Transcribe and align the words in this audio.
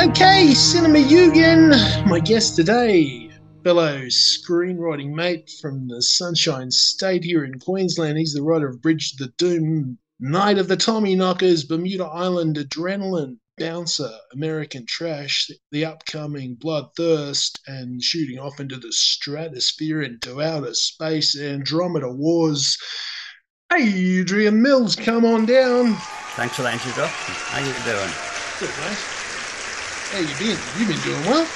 Okay, 0.00 0.54
Cinema 0.54 0.98
Yugen, 0.98 2.06
my 2.06 2.20
guest 2.20 2.54
today, 2.54 3.28
fellow 3.64 4.02
screenwriting 4.02 5.14
mate 5.14 5.50
from 5.60 5.88
the 5.88 6.00
Sunshine 6.00 6.70
State 6.70 7.24
here 7.24 7.44
in 7.44 7.58
Queensland. 7.58 8.18
He's 8.18 8.34
the 8.34 8.42
writer 8.42 8.68
of 8.68 8.80
Bridge 8.80 9.16
the 9.16 9.32
Doom, 9.36 9.98
Night 10.20 10.58
of 10.58 10.68
the 10.68 10.76
Tommy 10.76 11.16
Knockers, 11.16 11.64
Bermuda 11.64 12.04
Island 12.04 12.56
Adrenaline, 12.56 13.38
Bouncer, 13.58 14.10
American 14.32 14.86
Trash, 14.86 15.50
the 15.70 15.84
upcoming 15.84 16.56
Bloodthirst, 16.56 17.58
and 17.66 18.02
shooting 18.02 18.38
off 18.38 18.60
into 18.60 18.76
the 18.78 18.92
stratosphere 18.92 20.02
into 20.02 20.40
outer 20.42 20.74
space, 20.74 21.38
Andromeda 21.38 22.10
Wars. 22.10 22.78
Hey, 23.70 24.18
Adrian 24.20 24.60
Milnes, 24.62 24.96
come 24.96 25.24
on 25.24 25.46
down. 25.46 25.94
Thanks 26.36 26.56
for 26.56 26.62
that 26.62 26.74
introduction. 26.74 27.34
How 27.34 27.58
you 27.58 27.72
doing? 27.84 28.12
Good, 28.58 28.70
mate. 28.80 28.98
How 30.12 30.18
you 30.18 30.38
been? 30.38 30.58
You 30.78 30.86
been 30.86 31.02
doing 31.02 31.24
well? 31.26 31.48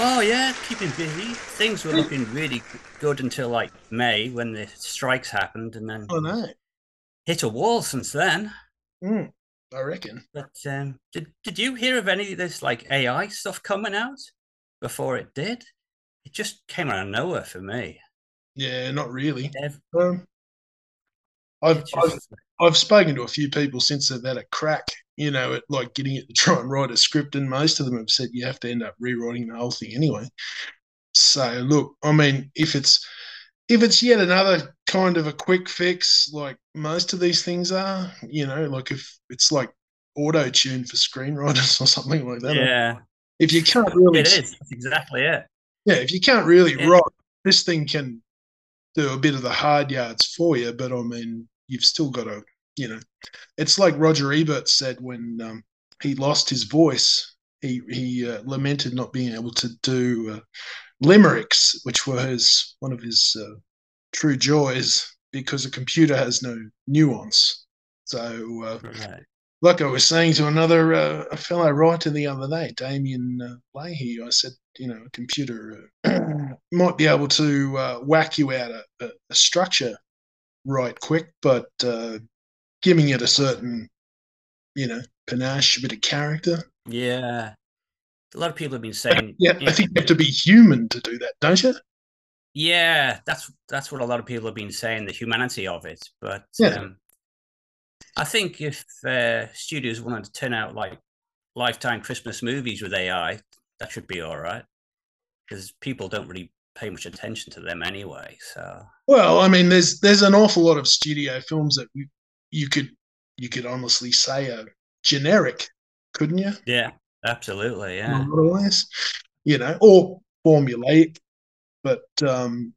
Oh 0.00 0.20
yeah, 0.20 0.54
keeping 0.68 0.90
busy. 0.90 1.34
Things 1.34 1.84
were 1.84 1.92
looking 1.92 2.24
really 2.32 2.62
good 3.00 3.20
until 3.20 3.48
like 3.48 3.72
May 3.90 4.28
when 4.30 4.52
the 4.52 4.66
strikes 4.68 5.30
happened, 5.30 5.74
and 5.76 5.88
then 5.88 6.06
Oh 6.08 6.20
no. 6.20 6.46
hit 7.26 7.42
a 7.42 7.48
wall 7.48 7.82
since 7.82 8.12
then. 8.12 8.52
Mm, 9.02 9.32
I 9.74 9.80
reckon. 9.80 10.24
But 10.32 10.50
um, 10.66 10.98
did 11.12 11.26
did 11.44 11.58
you 11.58 11.74
hear 11.74 11.98
of 11.98 12.08
any 12.08 12.32
of 12.32 12.38
this 12.38 12.62
like 12.62 12.90
AI 12.90 13.28
stuff 13.28 13.62
coming 13.62 13.94
out 13.94 14.18
before 14.80 15.16
it 15.16 15.34
did? 15.34 15.62
It 16.24 16.32
just 16.32 16.66
came 16.68 16.88
out 16.88 17.06
of 17.06 17.08
nowhere 17.08 17.44
for 17.44 17.60
me. 17.60 18.00
Yeah, 18.54 18.90
not 18.90 19.10
really. 19.10 19.50
Um, 19.98 20.26
I've, 21.62 21.84
I've 21.96 22.18
I've 22.60 22.76
spoken 22.76 23.14
to 23.14 23.22
a 23.22 23.28
few 23.28 23.48
people 23.50 23.80
since 23.80 24.08
they've 24.08 24.24
had 24.24 24.36
a 24.36 24.44
crack, 24.50 24.86
you 25.16 25.30
know, 25.30 25.54
at 25.54 25.64
like 25.68 25.94
getting 25.94 26.16
it 26.16 26.26
to 26.28 26.34
try 26.34 26.58
and 26.58 26.70
write 26.70 26.90
a 26.90 26.96
script, 26.96 27.34
and 27.34 27.48
most 27.48 27.80
of 27.80 27.86
them 27.86 27.98
have 27.98 28.10
said 28.10 28.30
you 28.32 28.46
have 28.46 28.60
to 28.60 28.70
end 28.70 28.82
up 28.82 28.94
rewriting 28.98 29.48
the 29.48 29.56
whole 29.56 29.70
thing 29.70 29.92
anyway. 29.94 30.28
So 31.14 31.64
look, 31.66 31.94
I 32.02 32.12
mean, 32.12 32.50
if 32.54 32.74
it's 32.74 33.06
if 33.68 33.82
it's 33.82 34.02
yet 34.02 34.20
another 34.20 34.74
kind 34.86 35.16
of 35.16 35.26
a 35.26 35.32
quick 35.32 35.68
fix, 35.68 36.30
like 36.32 36.56
most 36.74 37.12
of 37.12 37.20
these 37.20 37.42
things 37.44 37.70
are, 37.72 38.10
you 38.28 38.46
know, 38.46 38.64
like 38.66 38.90
if 38.90 39.18
it's 39.30 39.52
like 39.52 39.70
auto 40.16 40.48
tune 40.50 40.84
for 40.84 40.96
screenwriters 40.96 41.80
or 41.80 41.86
something 41.86 42.28
like 42.28 42.40
that. 42.40 42.56
yeah, 42.56 42.98
If 43.38 43.52
you 43.52 43.62
can't 43.62 43.94
really, 43.94 44.20
it 44.20 44.26
is. 44.26 44.52
That's 44.58 44.72
exactly 44.72 45.22
it. 45.22 45.46
yeah, 45.84 45.94
if 45.96 46.12
you 46.12 46.20
can't 46.20 46.46
really 46.46 46.76
Yeah. 46.76 46.88
write, 46.88 47.02
this 47.44 47.62
thing 47.62 47.86
can 47.86 48.22
do 48.94 49.12
a 49.12 49.18
bit 49.18 49.34
of 49.34 49.42
the 49.42 49.50
hard 49.50 49.90
yards 49.90 50.24
for 50.34 50.56
you. 50.56 50.72
But 50.72 50.92
I 50.92 51.02
mean, 51.02 51.48
you've 51.68 51.84
still 51.84 52.10
got 52.10 52.24
to, 52.24 52.42
you 52.76 52.88
know, 52.88 53.00
it's 53.56 53.78
like 53.78 53.98
Roger 53.98 54.32
Ebert 54.32 54.68
said 54.68 54.98
when 55.00 55.38
um, 55.42 55.64
he 56.02 56.14
lost 56.14 56.50
his 56.50 56.64
voice. 56.64 57.34
He 57.60 57.80
he 57.90 58.28
uh, 58.28 58.42
lamented 58.44 58.94
not 58.94 59.12
being 59.12 59.34
able 59.34 59.52
to 59.54 59.68
do 59.82 60.34
uh, 60.36 60.40
limericks, 61.00 61.80
which 61.84 62.06
were 62.06 62.20
his 62.20 62.76
one 62.80 62.92
of 62.92 63.00
his 63.00 63.36
uh, 63.40 63.54
true 64.12 64.36
joys, 64.36 65.14
because 65.32 65.64
a 65.64 65.70
computer 65.70 66.16
has 66.16 66.42
no 66.42 66.58
nuance. 66.86 67.66
So, 68.04 68.64
uh, 68.64 68.78
Right. 68.82 69.22
like 69.60 69.82
I 69.82 69.86
was 69.86 70.04
saying 70.06 70.34
to 70.34 70.46
another 70.46 70.94
uh, 70.94 71.24
a 71.30 71.36
fellow 71.36 71.70
writer 71.70 72.10
the 72.10 72.26
other 72.26 72.48
day, 72.48 72.72
Damien 72.76 73.38
uh, 73.42 73.56
Leahy, 73.78 74.18
I 74.24 74.30
said, 74.30 74.52
you 74.78 74.88
know, 74.88 75.02
a 75.06 75.10
computer 75.10 75.90
uh, 76.04 76.54
might 76.72 76.96
be 76.96 77.06
able 77.06 77.28
to 77.28 77.76
uh, 77.76 77.98
whack 77.98 78.38
you 78.38 78.52
out 78.52 78.70
a, 78.70 78.84
a, 79.00 79.10
a 79.30 79.34
structure 79.34 79.96
right 80.64 80.98
quick, 80.98 81.32
but 81.42 81.68
uh, 81.84 82.18
giving 82.82 83.10
it 83.10 83.22
a 83.22 83.26
certain, 83.26 83.88
you 84.74 84.86
know, 84.86 85.00
panache, 85.26 85.78
a 85.78 85.82
bit 85.82 85.92
of 85.92 86.00
character. 86.00 86.64
Yeah. 86.86 87.54
A 88.34 88.38
lot 88.38 88.50
of 88.50 88.56
people 88.56 88.74
have 88.74 88.82
been 88.82 88.92
saying. 88.92 89.36
Yeah, 89.38 89.58
I 89.62 89.72
think 89.72 89.90
you 89.90 89.94
have 90.00 90.06
to 90.06 90.14
be 90.14 90.24
human 90.24 90.88
to 90.90 91.00
do 91.00 91.18
that, 91.18 91.34
don't 91.40 91.62
you? 91.62 91.74
Yeah, 92.54 93.20
that's 93.26 93.50
that's 93.68 93.92
what 93.92 94.00
a 94.00 94.04
lot 94.04 94.20
of 94.20 94.26
people 94.26 94.46
have 94.46 94.54
been 94.54 94.72
saying, 94.72 95.06
the 95.06 95.12
humanity 95.12 95.66
of 95.66 95.84
it. 95.86 96.08
But 96.20 96.44
Yeah. 96.58 96.74
um, 96.80 96.96
I 98.16 98.24
think 98.24 98.60
if 98.60 98.84
uh, 99.06 99.52
studios 99.52 100.00
wanted 100.00 100.24
to 100.24 100.32
turn 100.32 100.52
out 100.52 100.74
like 100.74 100.98
lifetime 101.54 102.02
Christmas 102.02 102.42
movies 102.42 102.82
with 102.82 102.94
AI, 102.94 103.40
that 103.80 103.92
should 103.92 104.06
be 104.06 104.20
all 104.20 104.38
right. 104.38 104.64
Because 105.48 105.72
people 105.80 106.08
don't 106.08 106.28
really 106.28 106.52
pay 106.74 106.90
much 106.90 107.06
attention 107.06 107.52
to 107.52 107.60
them 107.60 107.82
anyway. 107.82 108.36
So 108.54 108.82
Well, 109.06 109.40
I 109.40 109.48
mean, 109.48 109.68
there's 109.68 110.00
there's 110.00 110.22
an 110.22 110.34
awful 110.34 110.64
lot 110.64 110.78
of 110.78 110.86
studio 110.86 111.40
films 111.40 111.76
that 111.76 111.88
you, 111.94 112.06
you 112.50 112.68
could 112.68 112.90
you 113.36 113.48
could 113.48 113.66
honestly 113.66 114.12
say 114.12 114.50
are 114.50 114.66
generic, 115.02 115.68
couldn't 116.12 116.38
you? 116.38 116.52
yeah, 116.66 116.90
absolutely, 117.24 117.98
yeah, 117.98 118.24
a 118.24 118.28
lot 118.28 118.44
of 118.44 118.62
ways, 118.62 118.88
you 119.44 119.58
know, 119.58 119.76
or 119.80 120.20
formulate, 120.44 121.18
But 121.82 122.02
um, 122.26 122.74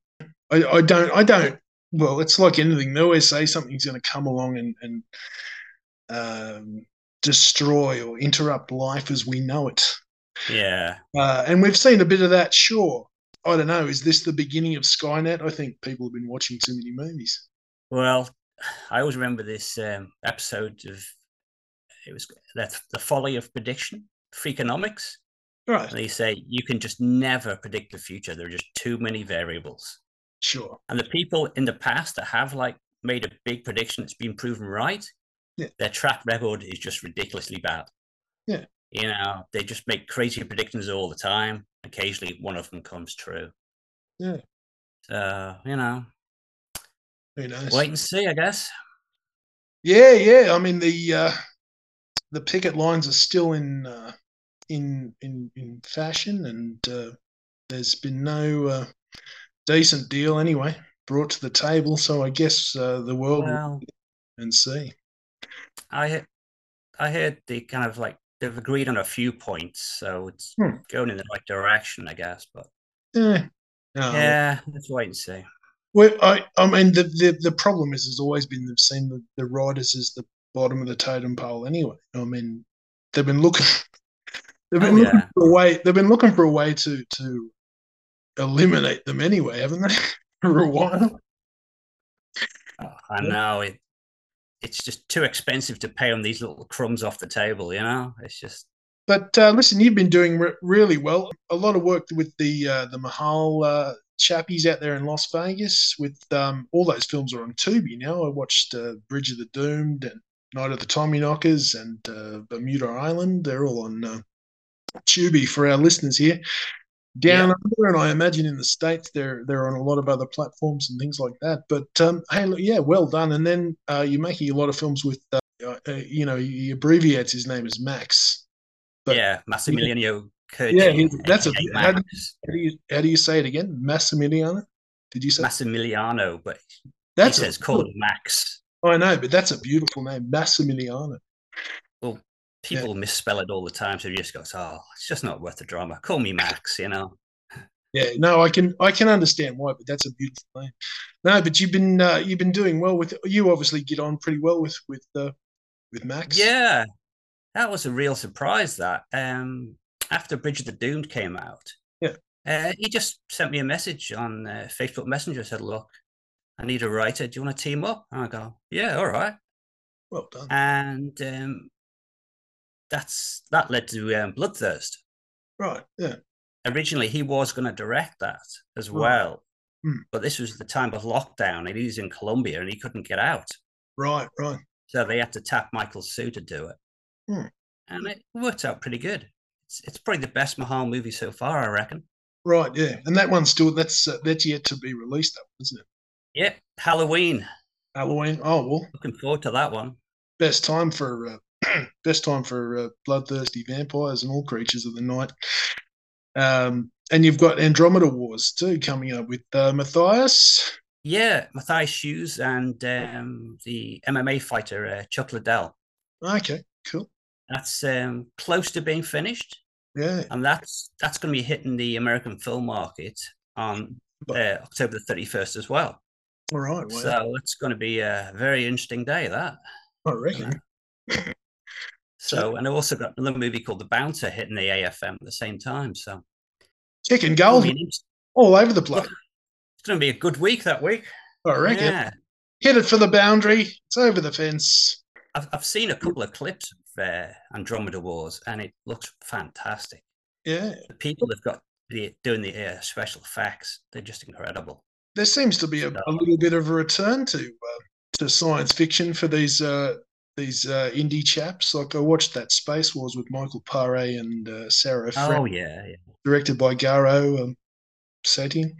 I, 0.51 0.63
I 0.63 0.81
don't, 0.81 1.11
I 1.11 1.23
don't. 1.23 1.59
Well, 1.91 2.21
it's 2.21 2.39
like 2.39 2.59
anything. 2.59 2.93
They 2.93 3.01
always 3.01 3.27
say 3.29 3.45
something's 3.45 3.85
going 3.85 3.99
to 3.99 4.09
come 4.09 4.25
along 4.27 4.57
and, 4.57 4.75
and 4.81 5.03
um, 6.09 6.85
destroy 7.21 8.01
or 8.01 8.19
interrupt 8.19 8.71
life 8.71 9.11
as 9.11 9.27
we 9.27 9.39
know 9.41 9.67
it. 9.67 9.83
yeah. 10.49 10.97
Uh, 11.17 11.43
and 11.47 11.61
we've 11.61 11.77
seen 11.77 12.01
a 12.01 12.05
bit 12.05 12.21
of 12.21 12.29
that. 12.29 12.53
Sure, 12.53 13.07
I 13.45 13.57
don't 13.57 13.67
know. 13.67 13.87
Is 13.87 14.03
this 14.03 14.23
the 14.23 14.33
beginning 14.33 14.75
of 14.75 14.83
Skynet? 14.83 15.41
I 15.41 15.49
think 15.49 15.81
people 15.81 16.07
have 16.07 16.13
been 16.13 16.27
watching 16.29 16.59
too 16.63 16.75
many 16.75 16.91
movies. 16.91 17.47
Well, 17.89 18.29
I 18.89 19.01
always 19.01 19.17
remember 19.17 19.43
this 19.43 19.77
um, 19.77 20.11
episode 20.23 20.79
of 20.87 21.03
it 22.07 22.13
was 22.13 22.27
that 22.55 22.79
the 22.91 22.99
folly 22.99 23.35
of 23.35 23.51
prediction, 23.53 24.05
Freakonomics. 24.35 25.11
Right. 25.67 25.89
And 25.89 25.97
they 25.97 26.07
say 26.07 26.43
you 26.47 26.63
can 26.63 26.79
just 26.79 26.99
never 26.99 27.55
predict 27.55 27.91
the 27.91 27.97
future. 27.97 28.35
There 28.35 28.47
are 28.47 28.51
just 28.51 28.65
too 28.77 28.97
many 28.97 29.23
variables. 29.23 29.99
Sure. 30.41 30.79
And 30.89 30.99
the 30.99 31.03
people 31.05 31.45
in 31.55 31.65
the 31.65 31.73
past 31.73 32.15
that 32.15 32.25
have 32.25 32.53
like 32.53 32.75
made 33.03 33.25
a 33.25 33.31
big 33.45 33.63
prediction 33.63 34.03
that's 34.03 34.15
been 34.15 34.35
proven 34.35 34.65
right, 34.67 35.05
Yeah. 35.57 35.67
their 35.79 35.89
track 35.89 36.21
record 36.25 36.63
is 36.63 36.79
just 36.79 37.03
ridiculously 37.03 37.57
bad. 37.61 37.85
Yeah. 38.47 38.65
You 38.91 39.07
know, 39.07 39.43
they 39.53 39.63
just 39.63 39.87
make 39.87 40.07
crazy 40.07 40.43
predictions 40.43 40.89
all 40.89 41.09
the 41.09 41.15
time. 41.15 41.65
Occasionally 41.83 42.37
one 42.41 42.57
of 42.57 42.69
them 42.71 42.81
comes 42.81 43.15
true. 43.15 43.49
Yeah. 44.19 44.37
So, 45.03 45.55
you 45.65 45.75
know, 45.75 46.05
Who 47.37 47.47
knows? 47.47 47.71
wait 47.71 47.87
and 47.89 47.99
see, 47.99 48.27
I 48.27 48.33
guess. 48.33 48.69
Yeah, 49.83 50.11
yeah. 50.13 50.53
I 50.53 50.59
mean 50.59 50.79
the 50.79 51.13
uh, 51.13 51.31
the 52.31 52.41
picket 52.41 52.75
lines 52.75 53.07
are 53.07 53.13
still 53.13 53.53
in 53.53 53.85
uh, 53.87 54.11
in 54.71 55.13
in 55.21 55.51
in 55.55 55.81
fashion, 55.83 56.45
and 56.45 56.89
uh, 56.89 57.11
there's 57.69 57.95
been 57.95 58.23
no 58.23 58.67
uh, 58.67 58.85
decent 59.65 60.09
deal 60.09 60.39
anyway 60.39 60.75
brought 61.07 61.31
to 61.31 61.41
the 61.41 61.49
table. 61.49 61.97
So 61.97 62.23
I 62.23 62.29
guess 62.29 62.75
uh, 62.75 63.01
the 63.01 63.15
world 63.15 63.45
will 63.45 63.81
and 64.37 64.53
see. 64.53 64.93
I 65.91 66.25
I 66.99 67.11
heard 67.11 67.41
they 67.47 67.61
kind 67.61 67.85
of 67.89 67.97
like 67.97 68.17
they've 68.39 68.57
agreed 68.57 68.87
on 68.87 68.97
a 68.97 69.03
few 69.03 69.31
points, 69.31 69.97
so 69.99 70.27
it's 70.27 70.55
Hmm. 70.55 70.77
going 70.89 71.09
in 71.09 71.17
the 71.17 71.23
right 71.31 71.45
direction, 71.47 72.07
I 72.07 72.13
guess. 72.13 72.45
But 72.53 72.67
Yeah. 73.13 73.47
No, 73.93 74.13
yeah, 74.13 74.61
let's 74.67 74.89
wait 74.89 75.07
and 75.07 75.17
see. 75.17 75.43
Well, 75.93 76.15
I, 76.21 76.45
I 76.57 76.65
mean, 76.67 76.93
the, 76.93 77.03
the, 77.03 77.37
the 77.41 77.51
problem 77.51 77.93
is, 77.93 78.05
has 78.05 78.19
always 78.21 78.45
been 78.45 78.65
they've 78.65 78.79
seen 78.79 79.09
the, 79.09 79.21
the 79.35 79.45
riders 79.45 79.95
as 79.97 80.13
the 80.15 80.23
bottom 80.53 80.81
of 80.81 80.87
the 80.87 80.95
totem 80.95 81.35
pole 81.35 81.67
anyway. 81.67 81.97
I 82.15 82.23
mean, 82.23 82.63
they've 83.11 83.25
been 83.25 83.41
looking, 83.41 83.65
they've 84.71 84.81
been 84.81 84.95
Oh, 84.95 85.01
looking 85.01 85.19
yeah. 85.19 85.27
for 85.33 85.47
a 85.47 85.51
way, 85.51 85.79
they've 85.83 85.93
been 85.93 86.09
looking 86.09 86.31
for 86.33 86.43
a 86.43 86.51
way 86.51 86.73
to 86.73 87.03
to 87.17 87.51
eliminate 88.37 89.05
them 89.05 89.21
anyway, 89.21 89.59
haven't 89.59 89.81
they? 89.81 89.95
for 90.41 90.59
a 90.59 90.69
while. 90.69 91.19
Oh, 92.81 92.93
I 93.09 93.21
know 93.21 93.61
it. 93.61 93.77
It's 94.61 94.83
just 94.83 95.07
too 95.09 95.23
expensive 95.23 95.79
to 95.79 95.89
pay 95.89 96.11
on 96.11 96.21
these 96.21 96.41
little 96.41 96.65
crumbs 96.65 97.03
off 97.03 97.19
the 97.19 97.27
table. 97.27 97.73
You 97.73 97.81
know, 97.81 98.13
it's 98.21 98.39
just 98.39 98.67
But 99.07 99.37
uh, 99.37 99.51
listen, 99.51 99.79
you've 99.79 99.95
been 99.95 100.09
doing 100.09 100.37
re- 100.39 100.53
really 100.61 100.97
well. 100.97 101.31
A 101.49 101.55
lot 101.55 101.75
of 101.75 101.81
work 101.83 102.07
with 102.13 102.33
the 102.37 102.67
uh, 102.67 102.85
the 102.85 102.99
Mahal 102.99 103.63
uh, 103.63 103.93
chappies 104.19 104.65
out 104.65 104.79
there 104.79 104.95
in 104.95 105.05
Las 105.05 105.31
Vegas. 105.31 105.95
With 105.99 106.19
um, 106.31 106.67
all 106.71 106.85
those 106.85 107.05
films 107.05 107.33
are 107.33 107.43
on 107.43 107.53
Tubi 107.53 107.97
now. 107.97 108.23
I 108.23 108.29
watched 108.29 108.73
uh, 108.75 108.93
Bridge 109.09 109.31
of 109.31 109.37
the 109.39 109.49
Doomed 109.53 110.03
and 110.05 110.19
Night 110.53 110.71
of 110.71 110.79
the 110.79 110.85
Tommy 110.85 111.19
Knockers 111.19 111.73
and 111.75 111.97
uh, 112.07 112.39
Bermuda 112.49 112.87
Island. 112.87 113.43
They're 113.45 113.65
all 113.65 113.85
on 113.85 114.03
uh, 114.03 114.19
Tubi 115.07 115.47
for 115.47 115.67
our 115.67 115.77
listeners 115.77 116.17
here. 116.17 116.39
Down 117.19 117.49
Yeah. 117.49 117.55
under, 117.65 117.87
and 117.93 117.97
I 117.97 118.09
imagine 118.11 118.45
in 118.45 118.57
the 118.57 118.63
states 118.63 119.11
they're 119.13 119.43
they're 119.45 119.67
on 119.67 119.73
a 119.75 119.83
lot 119.83 119.97
of 119.97 120.07
other 120.07 120.25
platforms 120.25 120.89
and 120.89 120.97
things 120.99 121.19
like 121.19 121.33
that. 121.41 121.63
But 121.67 121.87
um, 121.99 122.23
hey, 122.31 122.45
look, 122.45 122.59
yeah, 122.59 122.79
well 122.79 123.05
done. 123.05 123.33
And 123.33 123.45
then 123.45 123.75
uh, 123.89 124.05
you're 124.07 124.21
making 124.21 124.49
a 124.49 124.55
lot 124.55 124.69
of 124.69 124.77
films 124.77 125.03
with, 125.03 125.19
uh, 125.33 125.39
uh, 125.65 125.91
you 126.07 126.25
know, 126.25 126.37
he 126.37 126.71
abbreviates 126.71 127.31
his 127.33 127.47
name 127.47 127.65
as 127.65 127.79
Max. 127.81 128.45
But- 129.05 129.17
yeah, 129.17 129.41
Massimiliano 129.51 130.29
Curti. 130.53 130.73
Yeah, 130.73 130.91
he- 130.91 131.09
that's 131.25 131.47
a- 131.47 131.51
how 131.75 131.91
do- 131.91 132.01
Max. 132.03 132.37
How 132.47 132.53
do 132.53 132.59
you 132.59 132.77
how 132.89 133.01
do 133.01 133.09
you 133.09 133.17
say 133.17 133.39
it 133.39 133.45
again? 133.45 133.81
Massimiliano? 133.83 134.63
Did 135.11 135.25
you 135.25 135.31
say 135.31 135.43
Massimiliano, 135.43 136.41
but 136.41 136.59
that's 137.17 137.37
he 137.39 137.43
says 137.43 137.57
call 137.57 137.81
him 137.81 137.91
Max. 137.95 138.61
I 138.85 138.95
know, 138.95 139.17
but 139.17 139.29
that's 139.31 139.51
a 139.51 139.59
beautiful 139.59 140.03
name, 140.03 140.31
Massimiliano. 140.31 141.17
Well, 142.01 142.19
people 142.63 142.93
misspell 142.95 143.39
it 143.39 143.49
all 143.49 143.63
the 143.63 143.71
time, 143.71 143.99
so 143.99 144.09
he 144.09 144.15
just 144.15 144.33
goes, 144.33 144.53
"Oh, 144.55 144.79
it's 144.95 145.07
just 145.07 145.23
not 145.23 145.41
worth 145.41 145.57
the 145.57 145.65
drama. 145.65 145.99
Call 146.01 146.19
me 146.19 146.33
Max," 146.33 146.79
you 146.79 146.89
know. 146.89 147.17
Yeah, 147.93 148.11
no, 148.17 148.41
I 148.41 148.49
can 148.49 148.73
I 148.79 148.91
can 148.91 149.09
understand 149.09 149.57
why, 149.57 149.73
but 149.73 149.85
that's 149.85 150.05
a 150.05 150.13
beautiful 150.13 150.45
name. 150.61 150.71
No, 151.25 151.41
but 151.41 151.59
you've 151.59 151.73
been 151.73 151.99
uh, 151.99 152.17
you've 152.23 152.39
been 152.39 152.53
doing 152.53 152.79
well 152.79 152.97
with 152.97 153.13
you. 153.25 153.51
Obviously, 153.51 153.81
get 153.83 153.99
on 153.99 154.17
pretty 154.17 154.39
well 154.39 154.61
with 154.61 154.77
with 154.87 155.05
uh, 155.15 155.31
with 155.91 156.05
Max. 156.05 156.37
Yeah, 156.39 156.85
that 157.53 157.69
was 157.69 157.85
a 157.85 157.91
real 157.91 158.15
surprise. 158.15 158.77
That 158.77 159.03
um, 159.11 159.75
after 160.09 160.37
Bridge 160.37 160.61
of 160.61 160.67
the 160.67 160.71
Doomed 160.71 161.09
came 161.09 161.35
out, 161.35 161.63
Yeah. 161.99 162.13
uh, 162.45 162.71
he 162.77 162.87
just 162.89 163.19
sent 163.29 163.51
me 163.51 163.59
a 163.59 163.63
message 163.65 164.13
on 164.13 164.47
uh, 164.47 164.69
Facebook 164.69 165.05
Messenger. 165.05 165.43
Said, 165.43 165.59
"Look, 165.61 165.87
I 166.57 166.65
need 166.65 166.83
a 166.83 166.89
writer. 166.89 167.27
Do 167.27 167.39
you 167.39 167.43
want 167.45 167.57
to 167.57 167.63
team 167.63 167.83
up?" 167.83 168.05
And 168.11 168.21
I 168.21 168.27
go, 168.27 168.57
"Yeah, 168.69 168.97
all 168.97 169.07
right." 169.07 169.33
well 170.11 170.27
done. 170.31 170.47
And 170.49 171.21
um, 171.21 171.69
that's 172.91 173.43
that 173.51 173.71
led 173.71 173.87
to 173.89 174.13
um, 174.15 174.33
Bloodthirst. 174.33 174.97
Right, 175.59 175.83
yeah, 175.97 176.15
Originally, 176.65 177.07
he 177.07 177.23
was 177.23 177.51
going 177.53 177.65
to 177.65 177.71
direct 177.71 178.19
that 178.19 178.39
as 178.77 178.89
Right. 178.89 178.99
well, 179.01 179.43
Hmm. 179.83 180.01
but 180.11 180.21
this 180.21 180.37
was 180.37 180.57
the 180.57 180.65
time 180.65 180.93
of 180.93 181.01
lockdown, 181.03 181.67
and 181.67 181.75
he 181.77 181.85
was 181.85 181.97
in 181.97 182.09
Colombia, 182.09 182.59
and 182.61 182.69
he 182.69 182.77
couldn't 182.79 183.07
get 183.07 183.19
out. 183.19 183.47
right, 183.97 184.27
right. 184.39 184.59
So 184.87 185.05
they 185.05 185.17
had 185.19 185.31
to 185.33 185.41
tap 185.41 185.69
Michael 185.73 186.01
Su 186.01 186.29
to 186.31 186.41
do 186.41 186.67
it. 186.67 186.75
Hmm. 187.27 187.45
And 187.87 188.07
it 188.07 188.21
worked 188.33 188.65
out 188.65 188.81
pretty 188.81 188.97
good. 188.97 189.27
It's, 189.65 189.81
it's 189.85 189.97
probably 189.97 190.21
the 190.21 190.27
best 190.27 190.57
Mahal 190.57 190.85
movie 190.85 191.11
so 191.11 191.31
far, 191.31 191.59
I 191.63 191.67
reckon. 191.67 192.03
Right, 192.45 192.73
yeah, 192.75 192.99
and 193.05 193.15
that 193.15 193.29
one's 193.29 193.49
still 193.51 193.71
that's 193.73 194.07
uh, 194.07 194.17
that's 194.23 194.45
yet 194.45 194.63
to 194.65 194.77
be 194.77 194.93
released, 194.93 195.37
one, 195.37 195.45
isn't 195.61 195.79
it? 195.79 195.85
Yeah, 196.33 196.53
Halloween. 196.79 197.47
Halloween. 197.95 198.39
Oh 198.43 198.65
well, 198.67 198.87
Looking 198.93 199.13
forward 199.13 199.41
to 199.43 199.51
that 199.51 199.71
one. 199.71 199.95
best 200.39 200.63
time 200.65 200.89
for 200.91 201.27
uh, 201.27 201.37
best 202.03 202.23
time 202.23 202.43
for 202.43 202.77
uh, 202.77 202.89
bloodthirsty 203.05 203.63
vampires 203.67 204.23
and 204.23 204.31
all 204.31 204.43
creatures 204.43 204.85
of 204.85 204.95
the 204.95 205.01
night. 205.01 205.31
Um, 206.35 206.91
and 207.11 207.25
you've 207.25 207.37
got 207.37 207.59
Andromeda 207.59 208.07
Wars 208.07 208.51
too 208.51 208.79
coming 208.79 209.13
up 209.13 209.27
with 209.27 209.43
uh, 209.53 209.73
Matthias. 209.73 210.79
Yeah, 211.03 211.47
Matthias 211.53 212.03
Hughes 212.03 212.39
and 212.39 212.83
um, 212.85 213.57
the 213.65 214.01
MMA 214.07 214.41
fighter 214.41 214.85
uh, 214.87 215.03
Chuck 215.09 215.33
Liddell. 215.33 215.75
Okay, 216.23 216.61
cool. 216.87 217.09
That's 217.49 217.83
um, 217.83 218.27
close 218.37 218.71
to 218.71 218.81
being 218.81 219.01
finished, 219.01 219.59
Yeah, 219.95 220.23
and 220.29 220.45
that's 220.45 220.91
that's 221.01 221.17
going 221.17 221.33
to 221.33 221.37
be 221.37 221.43
hitting 221.43 221.75
the 221.75 221.97
American 221.97 222.37
film 222.39 222.65
market 222.65 223.19
on 223.57 223.99
uh, 224.29 224.57
October 224.61 224.93
the 224.93 224.99
thirty 225.01 225.25
first 225.25 225.55
as 225.55 225.67
well. 225.69 225.99
all 226.53 226.59
right. 226.59 226.87
Well, 226.87 227.01
So 227.01 227.33
it's 227.35 227.55
going 227.55 227.71
to 227.71 227.77
be 227.77 227.99
a 227.99 228.31
very 228.35 228.65
interesting 228.65 229.03
day. 229.03 229.27
That 229.27 229.57
I 230.05 230.11
reckon. 230.11 230.61
So, 232.37 232.55
and 232.55 232.67
I've 232.67 232.73
also 232.73 232.95
got 232.95 233.13
another 233.17 233.37
movie 233.37 233.59
called 233.59 233.79
The 233.79 233.85
Bouncer 233.85 234.29
hitting 234.29 234.55
the 234.55 234.61
AFM 234.69 235.13
at 235.13 235.17
the 235.21 235.31
same 235.31 235.57
time. 235.59 235.93
So 235.95 236.21
Chicken 237.07 237.33
it'll 237.33 237.51
goals 237.51 237.63
be 237.63 237.71
an 237.71 237.77
interest- 237.77 238.05
all 238.33 238.55
over 238.55 238.71
the 238.73 238.81
place. 238.81 239.05
it's 239.05 239.83
going 239.85 239.99
to 239.99 240.03
be 240.03 240.09
a 240.09 240.13
good 240.19 240.37
week 240.37 240.63
that 240.63 240.81
week. 240.81 241.03
I 241.45 241.55
reckon. 241.57 241.83
Yeah, 241.85 242.09
Hit 242.59 242.77
it 242.77 242.85
for 242.85 242.97
the 242.97 243.07
boundary. 243.07 243.61
It's 243.87 243.97
over 243.97 244.21
the 244.21 244.31
fence. 244.31 245.03
I've 245.35 245.47
I've 245.51 245.65
seen 245.65 245.91
a 245.91 245.95
couple 245.95 246.21
of 246.23 246.31
clips 246.33 246.71
of 246.97 247.03
uh, 247.03 247.27
Andromeda 247.55 247.99
Wars, 247.99 248.39
and 248.47 248.61
it 248.61 248.71
looks 248.85 249.11
fantastic. 249.23 250.03
Yeah, 250.45 250.75
The 250.87 250.93
people 250.95 251.27
have 251.29 251.41
got 251.41 251.61
the 251.89 252.13
doing 252.23 252.41
the 252.41 252.55
uh, 252.75 252.79
special 252.81 253.21
effects; 253.21 253.79
they're 253.91 254.01
just 254.01 254.23
incredible. 254.27 254.83
there 255.15 255.25
seems 255.25 255.57
to 255.57 255.67
be 255.67 255.83
a, 255.83 255.89
a 255.89 256.11
little 256.11 256.37
bit 256.37 256.53
of 256.53 256.69
a 256.69 256.73
return 256.73 257.25
to 257.27 257.37
uh, 257.39 257.79
to 258.19 258.29
science 258.29 258.71
fiction 258.71 259.13
for 259.13 259.27
these 259.27 259.61
uh, 259.61 259.95
these 260.37 260.67
uh, 260.67 260.91
indie 260.93 261.23
chaps. 261.23 261.73
Like 261.73 261.95
I 261.95 261.99
watched 261.99 262.33
that 262.33 262.51
Space 262.51 262.95
Wars 262.95 263.15
with 263.15 263.29
Michael 263.29 263.61
Paré 263.61 264.19
and 264.19 264.47
uh, 264.47 264.69
Sarah 264.69 265.11
Oh 265.17 265.45
yeah, 265.45 265.85
yeah. 265.87 265.95
directed 266.23 266.57
by 266.57 266.75
Garo 266.75 267.41
um, 267.41 267.57
Setian. 268.25 268.71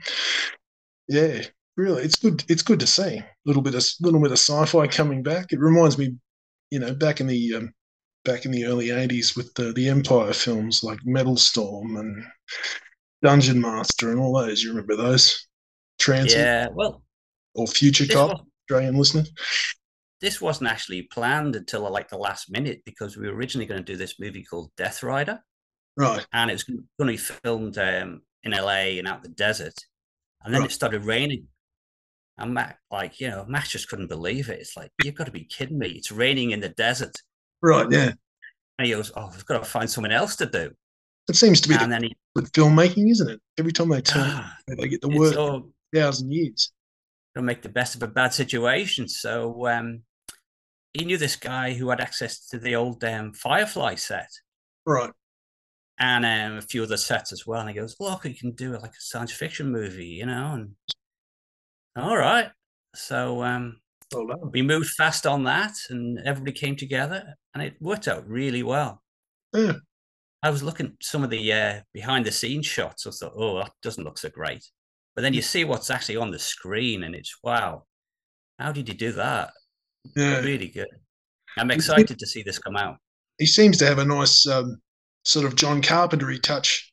Yeah, 1.07 1.43
really, 1.77 2.03
it's 2.03 2.15
good. 2.15 2.43
It's 2.47 2.63
good 2.63 2.79
to 2.79 2.87
see 2.87 3.17
a 3.17 3.25
little 3.45 3.61
bit 3.61 3.75
of 3.75 3.85
little 3.99 4.21
bit 4.21 4.31
of 4.31 4.39
sci-fi 4.39 4.87
coming 4.87 5.23
back. 5.23 5.51
It 5.51 5.59
reminds 5.59 5.97
me, 5.97 6.15
you 6.69 6.79
know, 6.79 6.93
back 6.93 7.19
in 7.19 7.27
the 7.27 7.55
um, 7.55 7.73
back 8.23 8.45
in 8.45 8.51
the 8.51 8.65
early 8.65 8.87
'80s 8.87 9.35
with 9.35 9.53
the 9.55 9.73
the 9.73 9.89
Empire 9.89 10.33
films 10.33 10.83
like 10.83 10.99
Metal 11.05 11.37
Storm 11.37 11.97
and 11.97 12.23
Dungeon 13.21 13.59
Master 13.59 14.11
and 14.11 14.19
all 14.19 14.39
those. 14.39 14.63
You 14.63 14.69
remember 14.69 14.95
those? 14.95 15.47
Trancers 15.99 16.33
yeah. 16.33 16.67
Well, 16.73 17.03
or 17.53 17.67
Future 17.67 18.07
Cop, 18.07 18.45
Australian 18.63 18.95
listeners. 18.95 19.31
This 20.21 20.39
wasn't 20.41 20.69
actually 20.69 21.03
planned 21.03 21.55
until 21.55 21.89
like 21.89 22.09
the 22.09 22.17
last 22.17 22.51
minute 22.51 22.81
because 22.85 23.17
we 23.17 23.27
were 23.27 23.35
originally 23.35 23.65
going 23.65 23.83
to 23.83 23.91
do 23.91 23.97
this 23.97 24.19
movie 24.19 24.43
called 24.43 24.71
Death 24.77 25.01
Rider, 25.03 25.43
Right, 25.97 26.25
and 26.31 26.49
it 26.49 26.53
was 26.53 26.63
going 26.63 26.83
to 26.99 27.05
be 27.05 27.17
filmed 27.17 27.77
um, 27.77 28.21
in 28.43 28.51
LA 28.51 28.97
and 28.99 29.07
out 29.07 29.23
the 29.23 29.29
desert, 29.29 29.73
and 30.43 30.53
then 30.53 30.61
Right. 30.61 30.69
it 30.69 30.73
started 30.73 31.05
raining. 31.05 31.47
And 32.37 32.53
Matt, 32.53 32.77
like 32.89 33.19
you 33.19 33.29
know, 33.29 33.45
Max 33.47 33.69
just 33.69 33.89
couldn't 33.89 34.07
believe 34.07 34.49
it. 34.49 34.59
It's 34.59 34.75
like 34.77 34.91
you've 35.03 35.15
got 35.15 35.25
to 35.25 35.31
be 35.31 35.43
kidding 35.45 35.77
me! 35.77 35.89
It's 35.89 36.11
raining 36.11 36.51
in 36.51 36.59
the 36.61 36.69
desert, 36.69 37.13
right, 37.61 37.85
yeah. 37.91 38.11
and 38.79 38.87
he 38.87 38.93
goes, 38.93 39.11
"Oh, 39.15 39.29
we've 39.31 39.45
got 39.45 39.63
to 39.63 39.69
find 39.69 39.89
someone 39.89 40.11
else 40.11 40.35
to 40.37 40.45
do." 40.45 40.71
It 41.29 41.35
seems 41.35 41.61
to 41.61 41.69
be 41.69 41.75
And 41.75 41.83
the 41.83 41.87
then 41.95 42.03
he, 42.03 42.15
with 42.35 42.51
filmmaking, 42.53 43.09
isn't 43.11 43.29
it? 43.29 43.39
Every 43.59 43.71
time 43.71 43.89
they 43.89 44.01
turn, 44.01 44.23
ah, 44.25 44.55
they 44.67 44.87
get 44.87 45.01
the 45.01 45.09
work 45.09 45.35
all 45.37 45.69
thousand 45.93 46.31
years. 46.31 46.71
to 47.35 47.41
make 47.43 47.61
the 47.61 47.69
best 47.69 47.95
of 47.95 48.01
a 48.03 48.07
bad 48.07 48.33
situation. 48.33 49.07
So 49.07 49.67
um, 49.67 50.01
he 50.93 51.05
knew 51.05 51.17
this 51.17 51.35
guy 51.35 51.73
who 51.73 51.89
had 51.89 52.01
access 52.01 52.47
to 52.49 52.59
the 52.59 52.75
old 52.75 53.03
um, 53.03 53.33
Firefly 53.33 53.95
set 53.95 54.29
Right, 54.85 55.11
and 55.99 56.25
um, 56.25 56.57
a 56.57 56.61
few 56.61 56.83
other 56.83 56.97
sets 56.97 57.31
as 57.31 57.45
well. 57.45 57.61
And 57.61 57.69
he 57.69 57.75
goes, 57.75 57.95
"Look, 57.99 58.25
you 58.25 58.35
can 58.35 58.51
do 58.51 58.73
it 58.73 58.81
like 58.81 58.91
a 58.91 58.99
science 59.01 59.31
fiction 59.31 59.71
movie, 59.71 60.05
you 60.05 60.25
know." 60.25 60.53
And 60.53 60.75
all 61.95 62.17
right, 62.17 62.49
so 62.95 63.43
um, 63.43 63.79
well 64.11 64.49
we 64.51 64.61
moved 64.61 64.89
fast 64.91 65.27
on 65.27 65.43
that, 65.43 65.73
and 65.89 66.19
everybody 66.25 66.53
came 66.53 66.75
together, 66.75 67.35
and 67.53 67.63
it 67.63 67.75
worked 67.79 68.07
out 68.07 68.27
really 68.27 68.63
well. 68.63 69.01
Yeah. 69.53 69.73
I 70.43 70.49
was 70.49 70.63
looking 70.63 70.87
at 70.87 70.93
some 71.01 71.23
of 71.23 71.29
the 71.29 71.53
uh, 71.53 71.81
behind 71.93 72.25
the 72.25 72.31
scenes 72.31 72.65
shots. 72.65 73.05
I 73.05 73.11
thought, 73.11 73.33
oh, 73.35 73.59
that 73.59 73.71
doesn't 73.83 74.03
look 74.03 74.17
so 74.17 74.29
great. 74.29 74.65
But 75.15 75.21
then 75.21 75.33
you 75.33 75.41
see 75.41 75.65
what's 75.65 75.91
actually 75.91 76.17
on 76.17 76.31
the 76.31 76.39
screen, 76.39 77.03
and 77.03 77.13
it's 77.13 77.37
wow. 77.43 77.85
How 78.57 78.71
did 78.71 78.87
you 78.87 78.95
do 78.95 79.11
that? 79.13 79.51
Yeah, 80.15 80.39
Really 80.39 80.67
good. 80.67 80.87
I'm 81.57 81.71
excited 81.71 82.17
to 82.17 82.27
see 82.27 82.43
this 82.43 82.59
come 82.59 82.77
out. 82.77 82.97
he 83.37 83.45
seems 83.45 83.77
to 83.77 83.85
have 83.85 83.99
a 83.99 84.05
nice 84.05 84.47
um, 84.47 84.81
sort 85.25 85.45
of 85.45 85.55
John 85.55 85.81
Carpentery 85.81 86.41
touch, 86.41 86.91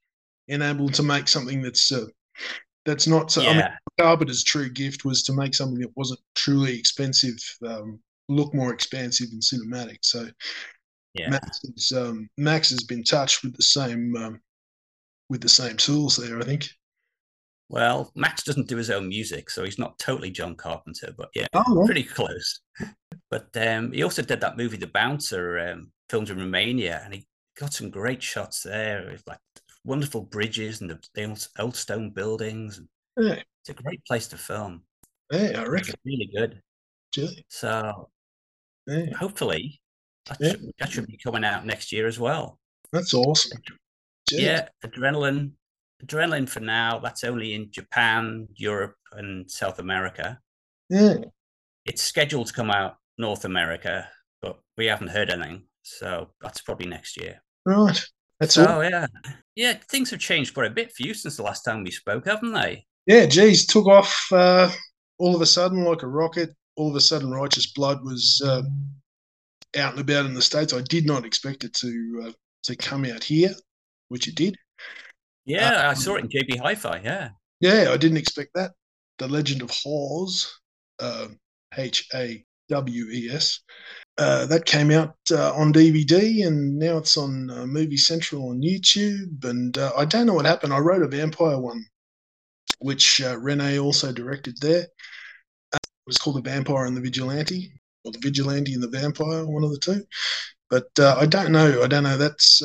and 0.48 0.62
able 0.62 0.88
to 0.90 1.02
make 1.02 1.28
something 1.28 1.62
that's 1.62 1.92
uh, 1.92 2.06
that's 2.84 3.06
not 3.06 3.30
so. 3.30 3.42
I 3.42 3.54
mean, 3.54 3.68
Carpenter's 4.00 4.44
true 4.44 4.68
gift 4.70 5.04
was 5.04 5.22
to 5.24 5.32
make 5.32 5.54
something 5.54 5.78
that 5.80 5.96
wasn't 5.96 6.20
truly 6.34 6.78
expensive 6.78 7.36
um, 7.66 8.00
look 8.28 8.54
more 8.54 8.72
expansive 8.72 9.28
and 9.32 9.42
cinematic. 9.42 9.98
So 10.02 10.28
yeah, 11.14 11.30
Max, 11.30 11.60
is, 11.64 11.92
um, 11.92 12.28
Max 12.36 12.70
has 12.70 12.82
been 12.82 13.04
touched 13.04 13.42
with 13.42 13.56
the 13.56 13.62
same 13.62 14.14
um, 14.16 14.40
with 15.28 15.40
the 15.40 15.48
same 15.48 15.76
tools 15.76 16.16
there. 16.16 16.38
I 16.38 16.44
think. 16.44 16.68
Well, 17.70 18.10
Max 18.14 18.42
doesn't 18.44 18.68
do 18.68 18.76
his 18.76 18.90
own 18.90 19.08
music, 19.08 19.50
so 19.50 19.62
he's 19.64 19.78
not 19.78 19.98
totally 19.98 20.30
John 20.30 20.54
Carpenter, 20.56 21.12
but 21.16 21.28
yeah, 21.34 21.46
Oh, 21.52 21.82
pretty 21.84 22.02
close. 22.04 22.60
But 23.30 23.48
um, 23.56 23.92
he 23.92 24.02
also 24.02 24.22
did 24.22 24.40
that 24.40 24.56
movie, 24.56 24.78
The 24.78 24.86
Bouncer, 24.86 25.58
um, 25.58 25.92
filmed 26.08 26.30
in 26.30 26.38
Romania, 26.38 27.02
and 27.04 27.12
he 27.12 27.26
got 27.58 27.74
some 27.74 27.90
great 27.90 28.22
shots 28.22 28.62
there, 28.62 29.08
with, 29.12 29.22
like 29.26 29.38
wonderful 29.84 30.22
bridges 30.22 30.80
and 30.80 30.88
the, 30.90 30.98
the 31.14 31.48
old, 31.58 31.76
stone 31.76 32.10
buildings. 32.10 32.80
yeah, 33.18 33.42
It's 33.60 33.68
a 33.68 33.74
great 33.82 34.02
place 34.06 34.28
to 34.28 34.38
film. 34.38 34.82
yeah, 35.30 35.38
I 35.56 35.60
It's 35.62 35.68
reckon. 35.68 35.94
really 36.06 36.30
good. 36.34 36.62
So 37.48 38.08
Yeah, 38.86 39.14
hopefully 39.14 39.80
that, 40.26 40.38
Yeah. 40.40 40.50
should, 40.52 40.70
that 40.78 40.90
should 40.90 41.06
be 41.06 41.18
coming 41.22 41.44
out 41.44 41.66
next 41.66 41.92
year 41.92 42.06
as 42.06 42.18
well. 42.18 42.58
that's 42.92 43.12
awesome. 43.12 43.60
Gee, 44.28 44.44
Yeah, 44.44 44.68
adrenaline. 44.84 45.52
Adrenaline 46.04 46.48
for 46.48 46.60
now. 46.60 46.98
That's 46.98 47.24
only 47.24 47.54
in 47.54 47.70
Japan, 47.70 48.46
Europe, 48.54 48.94
and 49.12 49.50
South 49.50 49.78
America. 49.78 50.38
yeah, 50.88 51.14
It's 51.84 52.02
scheduled 52.02 52.46
to 52.48 52.52
come 52.52 52.70
out 52.70 52.96
North 53.18 53.44
America, 53.44 54.08
but 54.40 54.58
we 54.76 54.86
haven't 54.86 55.08
heard 55.08 55.30
anything. 55.30 55.64
So 55.82 56.30
that's 56.40 56.60
probably 56.60 56.86
next 56.86 57.16
year. 57.20 57.42
right. 57.64 58.00
That's 58.40 58.54
so 58.54 58.66
all. 58.66 58.84
yeah, 58.84 59.06
yeah, 59.56 59.78
things 59.90 60.10
have 60.12 60.20
changed 60.20 60.54
quite 60.54 60.70
a 60.70 60.74
bit 60.74 60.92
for 60.92 61.02
you 61.02 61.12
since 61.12 61.36
the 61.36 61.42
last 61.42 61.62
time 61.62 61.82
we 61.82 61.90
spoke, 61.90 62.24
haven't 62.26 62.52
they? 62.52 62.86
Yeah, 63.06 63.26
geez, 63.26 63.66
took 63.66 63.86
off 63.86 64.28
uh, 64.30 64.70
all 65.18 65.34
of 65.34 65.40
a 65.42 65.46
sudden 65.46 65.82
like 65.82 66.04
a 66.04 66.06
rocket. 66.06 66.50
All 66.76 66.88
of 66.90 66.94
a 66.94 67.00
sudden, 67.00 67.32
Righteous 67.32 67.72
Blood 67.72 68.04
was 68.04 68.40
uh, 68.44 68.62
out 69.76 69.92
and 69.94 70.00
about 70.00 70.26
in 70.26 70.34
the 70.34 70.42
states. 70.42 70.72
I 70.72 70.82
did 70.82 71.04
not 71.04 71.24
expect 71.24 71.64
it 71.64 71.74
to 71.74 72.26
uh, 72.28 72.32
to 72.64 72.76
come 72.76 73.04
out 73.04 73.24
here, 73.24 73.50
which 74.08 74.28
it 74.28 74.36
did. 74.36 74.56
Yeah, 75.48 75.88
I 75.88 75.94
saw 75.94 76.16
it 76.16 76.24
in 76.24 76.28
JB 76.28 76.60
Hi-Fi. 76.60 77.00
Yeah, 77.02 77.30
Yeah, 77.60 77.90
I 77.90 77.96
didn't 77.96 78.18
expect 78.18 78.50
that. 78.54 78.72
The 79.18 79.26
Legend 79.26 79.62
of 79.62 79.70
Hawes, 79.70 80.60
uh, 81.00 81.28
H 81.76 82.06
A 82.14 82.44
W 82.68 83.04
E 83.10 83.30
S. 83.30 83.60
Uh, 84.18 84.44
that 84.46 84.66
came 84.66 84.90
out 84.90 85.14
uh, 85.30 85.54
on 85.54 85.72
DVD 85.72 86.46
and 86.46 86.78
now 86.78 86.98
it's 86.98 87.16
on 87.16 87.50
uh, 87.50 87.64
Movie 87.66 87.96
Central 87.96 88.50
on 88.50 88.60
YouTube. 88.60 89.42
And 89.44 89.76
uh, 89.78 89.92
I 89.96 90.04
don't 90.04 90.26
know 90.26 90.34
what 90.34 90.44
happened. 90.44 90.74
I 90.74 90.78
wrote 90.78 91.02
a 91.02 91.08
vampire 91.08 91.58
one, 91.58 91.82
which 92.80 93.22
uh, 93.22 93.38
Rene 93.38 93.78
also 93.78 94.12
directed 94.12 94.58
there. 94.60 94.86
Uh, 95.72 95.78
it 95.82 96.06
was 96.06 96.18
called 96.18 96.36
The 96.36 96.50
Vampire 96.50 96.84
and 96.84 96.96
the 96.96 97.00
Vigilante, 97.00 97.72
or 98.04 98.12
The 98.12 98.20
Vigilante 98.20 98.74
and 98.74 98.82
the 98.82 98.88
Vampire, 98.88 99.46
one 99.46 99.64
of 99.64 99.70
the 99.70 99.78
two. 99.78 100.04
But 100.68 100.88
I 101.00 101.24
don't 101.24 101.52
know. 101.52 101.82
I 101.82 101.86
don't 101.86 102.02
know. 102.02 102.18
That's 102.18 102.62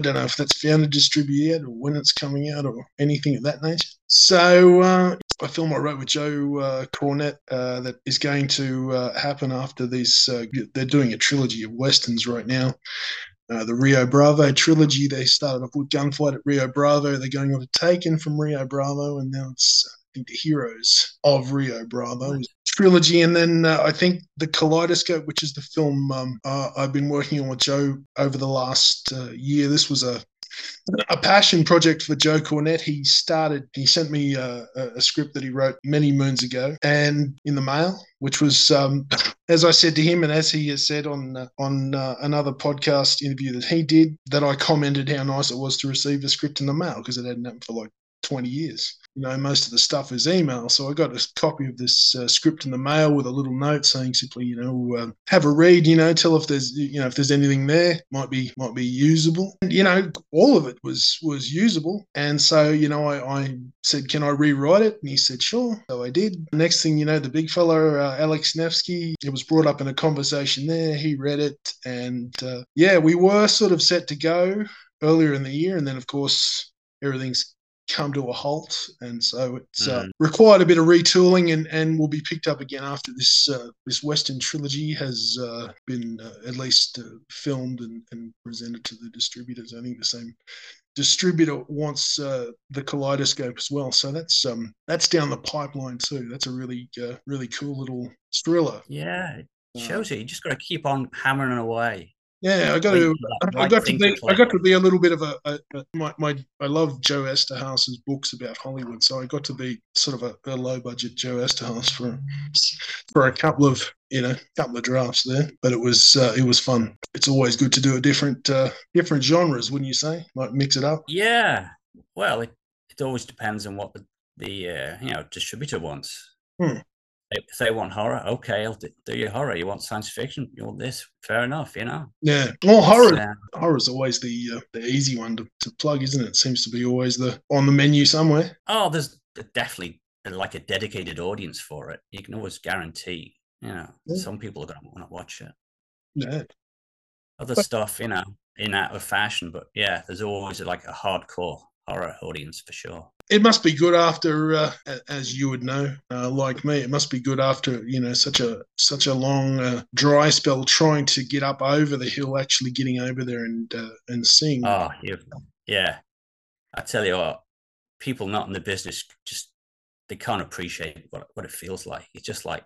I 0.00 0.02
don't 0.02 0.14
know 0.14 0.24
if 0.24 0.36
that's 0.36 0.58
found 0.58 0.82
a 0.82 0.86
distributor 0.86 1.66
or 1.66 1.68
when 1.68 1.94
it's 1.94 2.14
coming 2.14 2.50
out 2.50 2.64
or 2.64 2.86
anything 2.98 3.36
of 3.36 3.42
that 3.42 3.62
nature. 3.62 3.90
So 4.06 4.80
uh, 4.80 5.16
a 5.42 5.48
film 5.48 5.74
I 5.74 5.76
wrote 5.76 5.98
with 5.98 6.08
Joe 6.08 6.58
uh, 6.58 6.86
Cornett 6.86 7.36
uh, 7.50 7.80
that 7.80 7.96
is 8.06 8.16
going 8.16 8.48
to 8.48 8.92
uh, 8.92 9.20
happen 9.20 9.52
after 9.52 9.86
these. 9.86 10.26
Uh, 10.26 10.46
they're 10.72 10.86
doing 10.86 11.12
a 11.12 11.18
trilogy 11.18 11.64
of 11.64 11.72
westerns 11.72 12.26
right 12.26 12.46
now. 12.46 12.72
Uh, 13.52 13.64
the 13.64 13.74
Rio 13.74 14.06
Bravo 14.06 14.52
trilogy. 14.52 15.06
They 15.06 15.26
started 15.26 15.64
off 15.64 15.70
with 15.74 15.90
Gunfight 15.90 16.32
at 16.32 16.40
Rio 16.46 16.66
Bravo. 16.66 17.16
They're 17.16 17.28
going 17.28 17.52
on 17.52 17.60
to 17.60 17.68
Taken 17.74 18.18
from 18.18 18.40
Rio 18.40 18.64
Bravo, 18.64 19.18
and 19.18 19.30
now 19.30 19.50
it's 19.52 19.84
I 19.86 19.99
think 20.14 20.28
the 20.28 20.34
Heroes 20.34 21.18
of 21.24 21.52
Rio 21.52 21.84
Bravo 21.86 22.38
trilogy, 22.66 23.20
and 23.20 23.34
then 23.34 23.64
uh, 23.64 23.82
I 23.84 23.92
think 23.92 24.22
the 24.36 24.46
Kaleidoscope, 24.46 25.26
which 25.26 25.42
is 25.42 25.52
the 25.52 25.60
film 25.60 26.10
um, 26.12 26.40
uh, 26.44 26.70
I've 26.76 26.92
been 26.92 27.08
working 27.08 27.40
on 27.40 27.48
with 27.48 27.58
Joe 27.58 27.98
over 28.16 28.38
the 28.38 28.48
last 28.48 29.12
uh, 29.12 29.30
year. 29.32 29.68
This 29.68 29.90
was 29.90 30.02
a 30.02 30.22
a 31.10 31.16
passion 31.16 31.64
project 31.64 32.02
for 32.02 32.16
Joe 32.16 32.40
Cornett. 32.40 32.80
He 32.80 33.04
started. 33.04 33.68
He 33.72 33.86
sent 33.86 34.10
me 34.10 34.34
uh, 34.34 34.64
a, 34.74 34.88
a, 34.96 35.00
script 35.00 35.34
that 35.34 35.44
he 35.44 35.50
wrote 35.50 35.76
many 35.84 36.10
moons 36.10 36.42
ago, 36.42 36.76
and 36.82 37.38
in 37.44 37.54
the 37.54 37.60
mail, 37.60 38.02
which 38.18 38.40
was, 38.40 38.70
um, 38.70 39.06
as 39.48 39.64
I 39.64 39.70
said 39.70 39.94
to 39.96 40.02
him, 40.02 40.24
and 40.24 40.32
as 40.32 40.50
he 40.50 40.68
has 40.68 40.86
said 40.86 41.06
on 41.06 41.36
uh, 41.36 41.46
on 41.58 41.94
uh, 41.94 42.16
another 42.22 42.52
podcast 42.52 43.22
interview 43.22 43.52
that 43.52 43.64
he 43.64 43.82
did, 43.82 44.16
that 44.30 44.42
I 44.42 44.56
commented 44.56 45.08
how 45.08 45.22
nice 45.22 45.50
it 45.50 45.58
was 45.58 45.76
to 45.78 45.88
receive 45.88 46.24
a 46.24 46.28
script 46.28 46.60
in 46.60 46.66
the 46.66 46.74
mail 46.74 46.96
because 46.96 47.16
it 47.16 47.26
hadn't 47.26 47.44
happened 47.44 47.64
for 47.64 47.74
like 47.74 47.90
20 48.22 48.48
years 48.48 48.96
you 49.14 49.22
know, 49.22 49.36
most 49.36 49.66
of 49.66 49.72
the 49.72 49.78
stuff 49.78 50.12
is 50.12 50.28
email. 50.28 50.68
So 50.68 50.88
I 50.88 50.94
got 50.94 51.14
a 51.14 51.28
copy 51.36 51.66
of 51.66 51.76
this 51.76 52.14
uh, 52.14 52.28
script 52.28 52.64
in 52.64 52.70
the 52.70 52.78
mail 52.78 53.12
with 53.12 53.26
a 53.26 53.30
little 53.30 53.56
note 53.56 53.84
saying 53.84 54.14
simply, 54.14 54.44
you 54.44 54.56
know, 54.56 54.96
uh, 54.96 55.10
have 55.28 55.44
a 55.44 55.50
read. 55.50 55.86
You 55.86 55.96
know, 55.96 56.12
tell 56.12 56.36
if 56.36 56.46
there's, 56.46 56.72
you 56.72 57.00
know, 57.00 57.06
if 57.06 57.14
there's 57.14 57.30
anything 57.30 57.66
there 57.66 58.00
might 58.12 58.30
be 58.30 58.52
might 58.56 58.74
be 58.74 58.84
usable. 58.84 59.56
And, 59.62 59.72
you 59.72 59.82
know, 59.82 60.10
all 60.32 60.56
of 60.56 60.66
it 60.66 60.78
was 60.82 61.18
was 61.22 61.52
usable. 61.52 62.06
And 62.14 62.40
so, 62.40 62.70
you 62.70 62.88
know, 62.88 63.06
I, 63.06 63.40
I 63.40 63.58
said, 63.82 64.08
can 64.08 64.22
I 64.22 64.28
rewrite 64.28 64.82
it? 64.82 64.98
And 65.02 65.10
he 65.10 65.16
said, 65.16 65.42
sure. 65.42 65.82
So 65.90 66.02
I 66.02 66.10
did. 66.10 66.48
Next 66.52 66.82
thing 66.82 66.98
you 66.98 67.04
know, 67.04 67.18
the 67.18 67.28
big 67.28 67.50
fellow 67.50 67.98
uh, 67.98 68.16
Alex 68.18 68.54
Nevsky, 68.56 69.14
it 69.24 69.30
was 69.30 69.42
brought 69.42 69.66
up 69.66 69.80
in 69.80 69.88
a 69.88 69.94
conversation 69.94 70.66
there. 70.66 70.94
He 70.96 71.14
read 71.16 71.40
it, 71.40 71.74
and 71.84 72.34
uh, 72.42 72.62
yeah, 72.74 72.98
we 72.98 73.14
were 73.14 73.48
sort 73.48 73.72
of 73.72 73.82
set 73.82 74.06
to 74.08 74.16
go 74.16 74.64
earlier 75.02 75.34
in 75.34 75.42
the 75.42 75.50
year, 75.50 75.76
and 75.76 75.86
then 75.86 75.96
of 75.96 76.06
course 76.06 76.72
everything's 77.02 77.54
come 77.92 78.12
to 78.12 78.28
a 78.28 78.32
halt, 78.32 78.76
and 79.00 79.22
so 79.22 79.56
it's 79.56 79.88
uh, 79.88 80.04
mm. 80.04 80.10
required 80.18 80.62
a 80.62 80.66
bit 80.66 80.78
of 80.78 80.86
retooling, 80.86 81.52
and, 81.52 81.66
and 81.68 81.98
will 81.98 82.08
be 82.08 82.22
picked 82.28 82.46
up 82.46 82.60
again 82.60 82.84
after 82.84 83.12
this 83.16 83.48
uh, 83.48 83.68
this 83.86 84.02
Western 84.02 84.38
trilogy 84.38 84.92
has 84.94 85.38
uh, 85.42 85.68
been 85.86 86.18
uh, 86.20 86.48
at 86.48 86.56
least 86.56 86.98
uh, 86.98 87.18
filmed 87.30 87.80
and, 87.80 88.02
and 88.12 88.32
presented 88.44 88.84
to 88.84 88.94
the 88.96 89.10
distributors. 89.10 89.74
I 89.76 89.82
think 89.82 89.98
the 89.98 90.04
same 90.04 90.34
distributor 90.96 91.58
wants 91.68 92.18
uh, 92.18 92.46
the 92.70 92.82
kaleidoscope 92.82 93.58
as 93.58 93.70
well, 93.70 93.92
so 93.92 94.12
that's 94.12 94.44
um 94.44 94.72
that's 94.86 95.08
down 95.08 95.30
the 95.30 95.38
pipeline 95.38 95.98
too. 95.98 96.28
That's 96.28 96.46
a 96.46 96.52
really 96.52 96.88
really 97.26 97.48
cool 97.48 97.78
little 97.78 98.10
thriller. 98.44 98.82
Yeah, 98.88 99.38
it 99.38 99.46
shows 99.76 100.10
you. 100.10 100.18
You 100.18 100.24
just 100.24 100.42
got 100.42 100.50
to 100.50 100.56
keep 100.56 100.86
on 100.86 101.08
hammering 101.12 101.58
away. 101.58 102.14
Yeah, 102.42 102.72
I 102.74 102.78
got 102.78 102.92
to. 102.92 103.14
I 103.56 103.68
got 103.68 103.84
to 103.84 103.98
be. 103.98 104.16
I 104.26 104.34
got 104.34 104.48
to 104.50 104.58
be 104.58 104.72
a 104.72 104.78
little 104.78 104.98
bit 104.98 105.12
of 105.12 105.20
a, 105.20 105.36
a, 105.44 105.58
a, 105.74 105.84
my, 105.94 106.14
my. 106.18 106.36
I 106.60 106.66
love 106.66 107.00
Joe 107.02 107.24
Eszterhas's 107.24 107.98
books 108.06 108.32
about 108.32 108.56
Hollywood, 108.56 109.02
so 109.02 109.20
I 109.20 109.26
got 109.26 109.44
to 109.44 109.54
be 109.54 109.80
sort 109.94 110.20
of 110.20 110.22
a, 110.22 110.50
a 110.50 110.56
low 110.56 110.80
budget 110.80 111.16
Joe 111.16 111.36
Eszterhas 111.36 111.90
for 111.90 112.18
for 113.12 113.26
a 113.26 113.32
couple 113.32 113.66
of 113.66 113.82
you 114.08 114.22
know 114.22 114.34
couple 114.56 114.78
of 114.78 114.82
drafts 114.84 115.24
there. 115.24 115.50
But 115.60 115.72
it 115.72 115.80
was 115.80 116.16
uh, 116.16 116.34
it 116.36 116.44
was 116.44 116.58
fun. 116.58 116.96
It's 117.14 117.28
always 117.28 117.56
good 117.56 117.72
to 117.74 117.80
do 117.80 117.96
a 117.96 118.00
different 118.00 118.48
uh, 118.48 118.70
different 118.94 119.22
genres, 119.22 119.70
wouldn't 119.70 119.88
you 119.88 119.94
say? 119.94 120.24
Like 120.34 120.52
mix 120.52 120.76
it 120.76 120.84
up. 120.84 121.04
Yeah. 121.08 121.68
Well, 122.16 122.40
it 122.40 122.52
it 122.88 123.02
always 123.02 123.26
depends 123.26 123.66
on 123.66 123.76
what 123.76 123.92
the 123.92 124.06
the 124.38 124.70
uh, 124.70 124.96
you 125.02 125.10
know 125.10 125.24
distributor 125.30 125.78
wants. 125.78 126.36
Hmm 126.58 126.78
if 127.30 127.58
they 127.58 127.70
want 127.70 127.92
horror, 127.92 128.22
okay, 128.26 128.64
I'll 128.64 128.78
do 129.06 129.16
your 129.16 129.30
horror. 129.30 129.56
You 129.56 129.66
want 129.66 129.82
science 129.82 130.10
fiction, 130.10 130.50
you 130.54 130.64
want 130.64 130.78
this, 130.78 131.06
fair 131.22 131.44
enough, 131.44 131.76
you 131.76 131.84
know. 131.84 132.06
Yeah, 132.22 132.50
well, 132.64 132.82
horror 132.82 133.14
uh, 133.14 133.58
horror 133.58 133.76
is 133.76 133.88
always 133.88 134.20
the 134.20 134.50
uh, 134.56 134.60
the 134.72 134.80
easy 134.80 135.16
one 135.16 135.36
to, 135.36 135.46
to 135.60 135.70
plug, 135.78 136.02
isn't 136.02 136.24
it? 136.24 136.36
Seems 136.36 136.64
to 136.64 136.70
be 136.70 136.84
always 136.84 137.16
the 137.16 137.40
on 137.50 137.66
the 137.66 137.72
menu 137.72 138.04
somewhere. 138.04 138.58
Oh, 138.66 138.90
there's 138.90 139.20
definitely 139.54 140.00
like 140.28 140.54
a 140.54 140.60
dedicated 140.60 141.20
audience 141.20 141.60
for 141.60 141.90
it. 141.90 142.00
You 142.10 142.22
can 142.22 142.34
always 142.34 142.58
guarantee, 142.58 143.36
you 143.62 143.68
know, 143.68 143.88
yeah. 144.06 144.16
some 144.16 144.38
people 144.38 144.64
are 144.64 144.66
going 144.66 144.80
to 144.80 144.86
want 144.86 145.08
to 145.08 145.12
watch 145.12 145.40
it. 145.40 145.52
Yeah. 146.14 146.42
Other 147.38 147.54
but, 147.54 147.64
stuff, 147.64 148.00
you 148.00 148.08
know, 148.08 148.24
in 148.56 148.74
out 148.74 148.94
of 148.94 149.02
fashion, 149.02 149.50
but 149.50 149.68
yeah, 149.74 150.02
there's 150.06 150.20
always 150.20 150.60
like 150.60 150.84
a 150.84 150.92
hardcore 150.92 151.60
horror 151.90 152.16
audience 152.22 152.60
for 152.60 152.72
sure 152.72 153.10
it 153.30 153.42
must 153.42 153.62
be 153.62 153.72
good 153.72 153.94
after, 153.94 154.54
uh, 154.54 154.72
as 155.08 155.38
you 155.38 155.48
would 155.50 155.62
know, 155.62 155.94
uh, 156.10 156.28
like 156.28 156.64
me, 156.64 156.78
it 156.78 156.90
must 156.90 157.10
be 157.10 157.20
good 157.20 157.38
after 157.38 157.84
you 157.86 158.00
know 158.00 158.12
such 158.12 158.40
a 158.40 158.62
such 158.76 159.06
a 159.06 159.14
long 159.14 159.60
uh, 159.60 159.82
dry 159.94 160.30
spell 160.30 160.64
trying 160.64 161.06
to 161.06 161.22
get 161.22 161.44
up 161.44 161.62
over 161.62 161.96
the 161.96 162.08
hill, 162.08 162.36
actually 162.36 162.72
getting 162.72 162.98
over 162.98 163.24
there 163.24 163.44
and 163.44 163.72
uh, 163.72 163.90
and 164.08 164.26
seeing. 164.26 164.66
Oh, 164.66 164.90
yeah, 165.02 165.14
yeah. 165.66 165.98
I 166.74 166.80
tell 166.82 167.04
you 167.04 167.16
what, 167.16 167.42
people 168.00 168.26
not 168.26 168.48
in 168.48 168.52
the 168.52 168.60
business 168.60 169.04
just 169.24 169.52
they 170.08 170.16
can't 170.16 170.42
appreciate 170.42 171.06
what 171.10 171.28
what 171.34 171.46
it 171.46 171.52
feels 171.52 171.86
like. 171.86 172.08
It's 172.12 172.26
just 172.26 172.44
like 172.44 172.64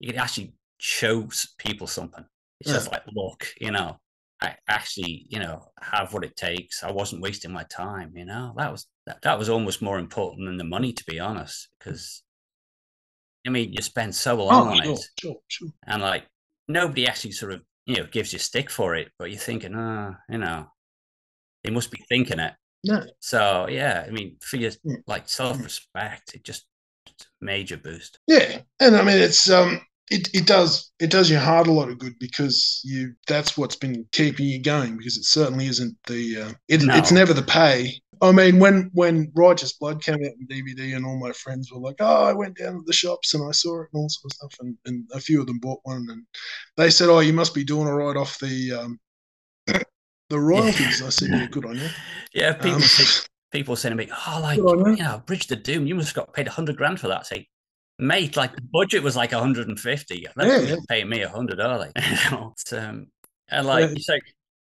you 0.00 0.12
can 0.12 0.20
actually 0.20 0.54
show 0.78 1.28
people 1.58 1.86
something. 1.86 2.24
It's 2.60 2.70
yeah. 2.70 2.76
just 2.76 2.90
like 2.90 3.02
look, 3.12 3.48
you 3.60 3.70
know. 3.70 4.00
I 4.42 4.54
actually, 4.68 5.26
you 5.28 5.38
know, 5.38 5.62
have 5.80 6.12
what 6.12 6.24
it 6.24 6.36
takes. 6.36 6.82
I 6.82 6.90
wasn't 6.90 7.22
wasting 7.22 7.52
my 7.52 7.64
time, 7.64 8.12
you 8.14 8.26
know. 8.26 8.52
That 8.56 8.70
was 8.70 8.86
that, 9.06 9.22
that 9.22 9.38
was 9.38 9.48
almost 9.48 9.80
more 9.80 9.98
important 9.98 10.46
than 10.46 10.58
the 10.58 10.64
money, 10.64 10.92
to 10.92 11.04
be 11.06 11.18
honest. 11.18 11.68
Because 11.78 12.22
I 13.46 13.50
mean, 13.50 13.72
you 13.72 13.82
spend 13.82 14.14
so 14.14 14.36
long 14.36 14.68
oh, 14.68 14.70
on 14.70 14.82
sure, 14.82 14.92
it, 14.92 15.00
sure, 15.18 15.36
sure. 15.48 15.68
and 15.86 16.02
like 16.02 16.24
nobody 16.68 17.06
actually 17.06 17.32
sort 17.32 17.52
of 17.52 17.62
you 17.86 17.96
know 17.96 18.06
gives 18.10 18.32
you 18.32 18.38
stick 18.38 18.68
for 18.68 18.94
it, 18.94 19.08
but 19.18 19.30
you're 19.30 19.38
thinking, 19.38 19.74
ah, 19.74 20.10
oh, 20.12 20.32
you 20.32 20.38
know, 20.38 20.66
they 21.64 21.70
must 21.70 21.90
be 21.90 22.02
thinking 22.08 22.38
it. 22.38 22.52
No. 22.84 23.04
So 23.20 23.68
yeah, 23.70 24.04
I 24.06 24.10
mean, 24.10 24.36
for 24.40 24.56
your 24.56 24.70
mm. 24.70 24.96
like 25.06 25.28
self 25.28 25.62
respect, 25.62 26.34
it 26.34 26.44
just 26.44 26.66
major 27.40 27.76
boost. 27.76 28.18
Yeah, 28.26 28.58
and 28.80 28.96
I 28.96 29.02
mean, 29.02 29.18
it's 29.18 29.48
um, 29.50 29.80
it, 30.10 30.28
it 30.32 30.46
does 30.46 30.92
it 31.00 31.10
does 31.10 31.30
your 31.30 31.40
heart 31.40 31.66
a 31.66 31.72
lot 31.72 31.88
of 31.88 31.98
good 31.98 32.14
because 32.20 32.80
you 32.84 33.12
that's 33.26 33.56
what's 33.56 33.76
been 33.76 34.06
keeping 34.12 34.46
you 34.46 34.62
going 34.62 34.96
because 34.96 35.16
it 35.16 35.24
certainly 35.24 35.66
isn't 35.66 35.96
the 36.06 36.42
uh, 36.42 36.52
it, 36.68 36.82
no. 36.82 36.96
it's 36.96 37.10
never 37.10 37.32
the 37.32 37.42
pay 37.42 37.92
I 38.22 38.32
mean, 38.32 38.58
when 38.58 38.90
when 38.94 39.30
Righteous 39.34 39.74
Blood 39.74 40.02
came 40.02 40.14
out 40.14 40.20
in 40.20 40.46
DVD, 40.48 40.96
and 40.96 41.04
all 41.04 41.18
my 41.18 41.32
friends 41.32 41.70
were 41.70 41.80
like, 41.80 41.96
"Oh, 42.00 42.24
I 42.24 42.32
went 42.32 42.56
down 42.56 42.74
to 42.74 42.82
the 42.86 42.92
shops 42.92 43.34
and 43.34 43.46
I 43.46 43.52
saw 43.52 43.82
it 43.82 43.88
and 43.92 44.00
all 44.00 44.08
sorts 44.08 44.42
of 44.42 44.52
stuff," 44.52 44.60
and, 44.60 44.76
and 44.86 45.04
a 45.12 45.20
few 45.20 45.40
of 45.40 45.46
them 45.46 45.58
bought 45.58 45.80
one, 45.82 46.06
and 46.08 46.24
they 46.76 46.90
said, 46.90 47.08
"Oh, 47.08 47.20
you 47.20 47.32
must 47.32 47.54
be 47.54 47.64
doing 47.64 47.86
all 47.86 47.94
right 47.94 48.16
off 48.16 48.38
the 48.38 48.72
um, 48.72 49.00
the 50.30 50.40
royalties." 50.40 51.00
Yeah. 51.00 51.06
I 51.06 51.10
said, 51.10 51.28
"Yeah, 51.30 51.46
good 51.46 51.66
on 51.66 51.76
you." 51.76 51.88
Yeah, 52.32 52.52
people 52.52 52.82
um, 52.82 52.82
people 53.50 53.76
saying 53.76 53.96
to 53.96 54.04
me, 54.04 54.10
"Oh, 54.26 54.40
like 54.42 54.58
you. 54.58 54.96
know, 54.96 55.22
Bridge 55.26 55.46
the 55.46 55.56
Doom, 55.56 55.86
you 55.86 55.94
must 55.94 56.08
have 56.08 56.26
got 56.26 56.34
paid 56.34 56.48
hundred 56.48 56.76
grand 56.76 57.00
for 57.00 57.08
that." 57.08 57.26
say, 57.26 57.48
mate, 57.98 58.36
like 58.36 58.54
the 58.54 58.62
budget 58.72 59.02
was 59.02 59.16
like 59.16 59.32
150. 59.32 60.26
They 60.36 60.46
yeah, 60.46 60.58
yeah. 60.58 60.76
paying 60.88 61.08
me 61.08 61.20
100 61.24 61.58
early. 61.58 61.90
um, 62.72 63.06
and 63.48 63.66
like 63.66 63.88
yeah. 63.88 63.94
you 63.94 64.02
say, 64.02 64.20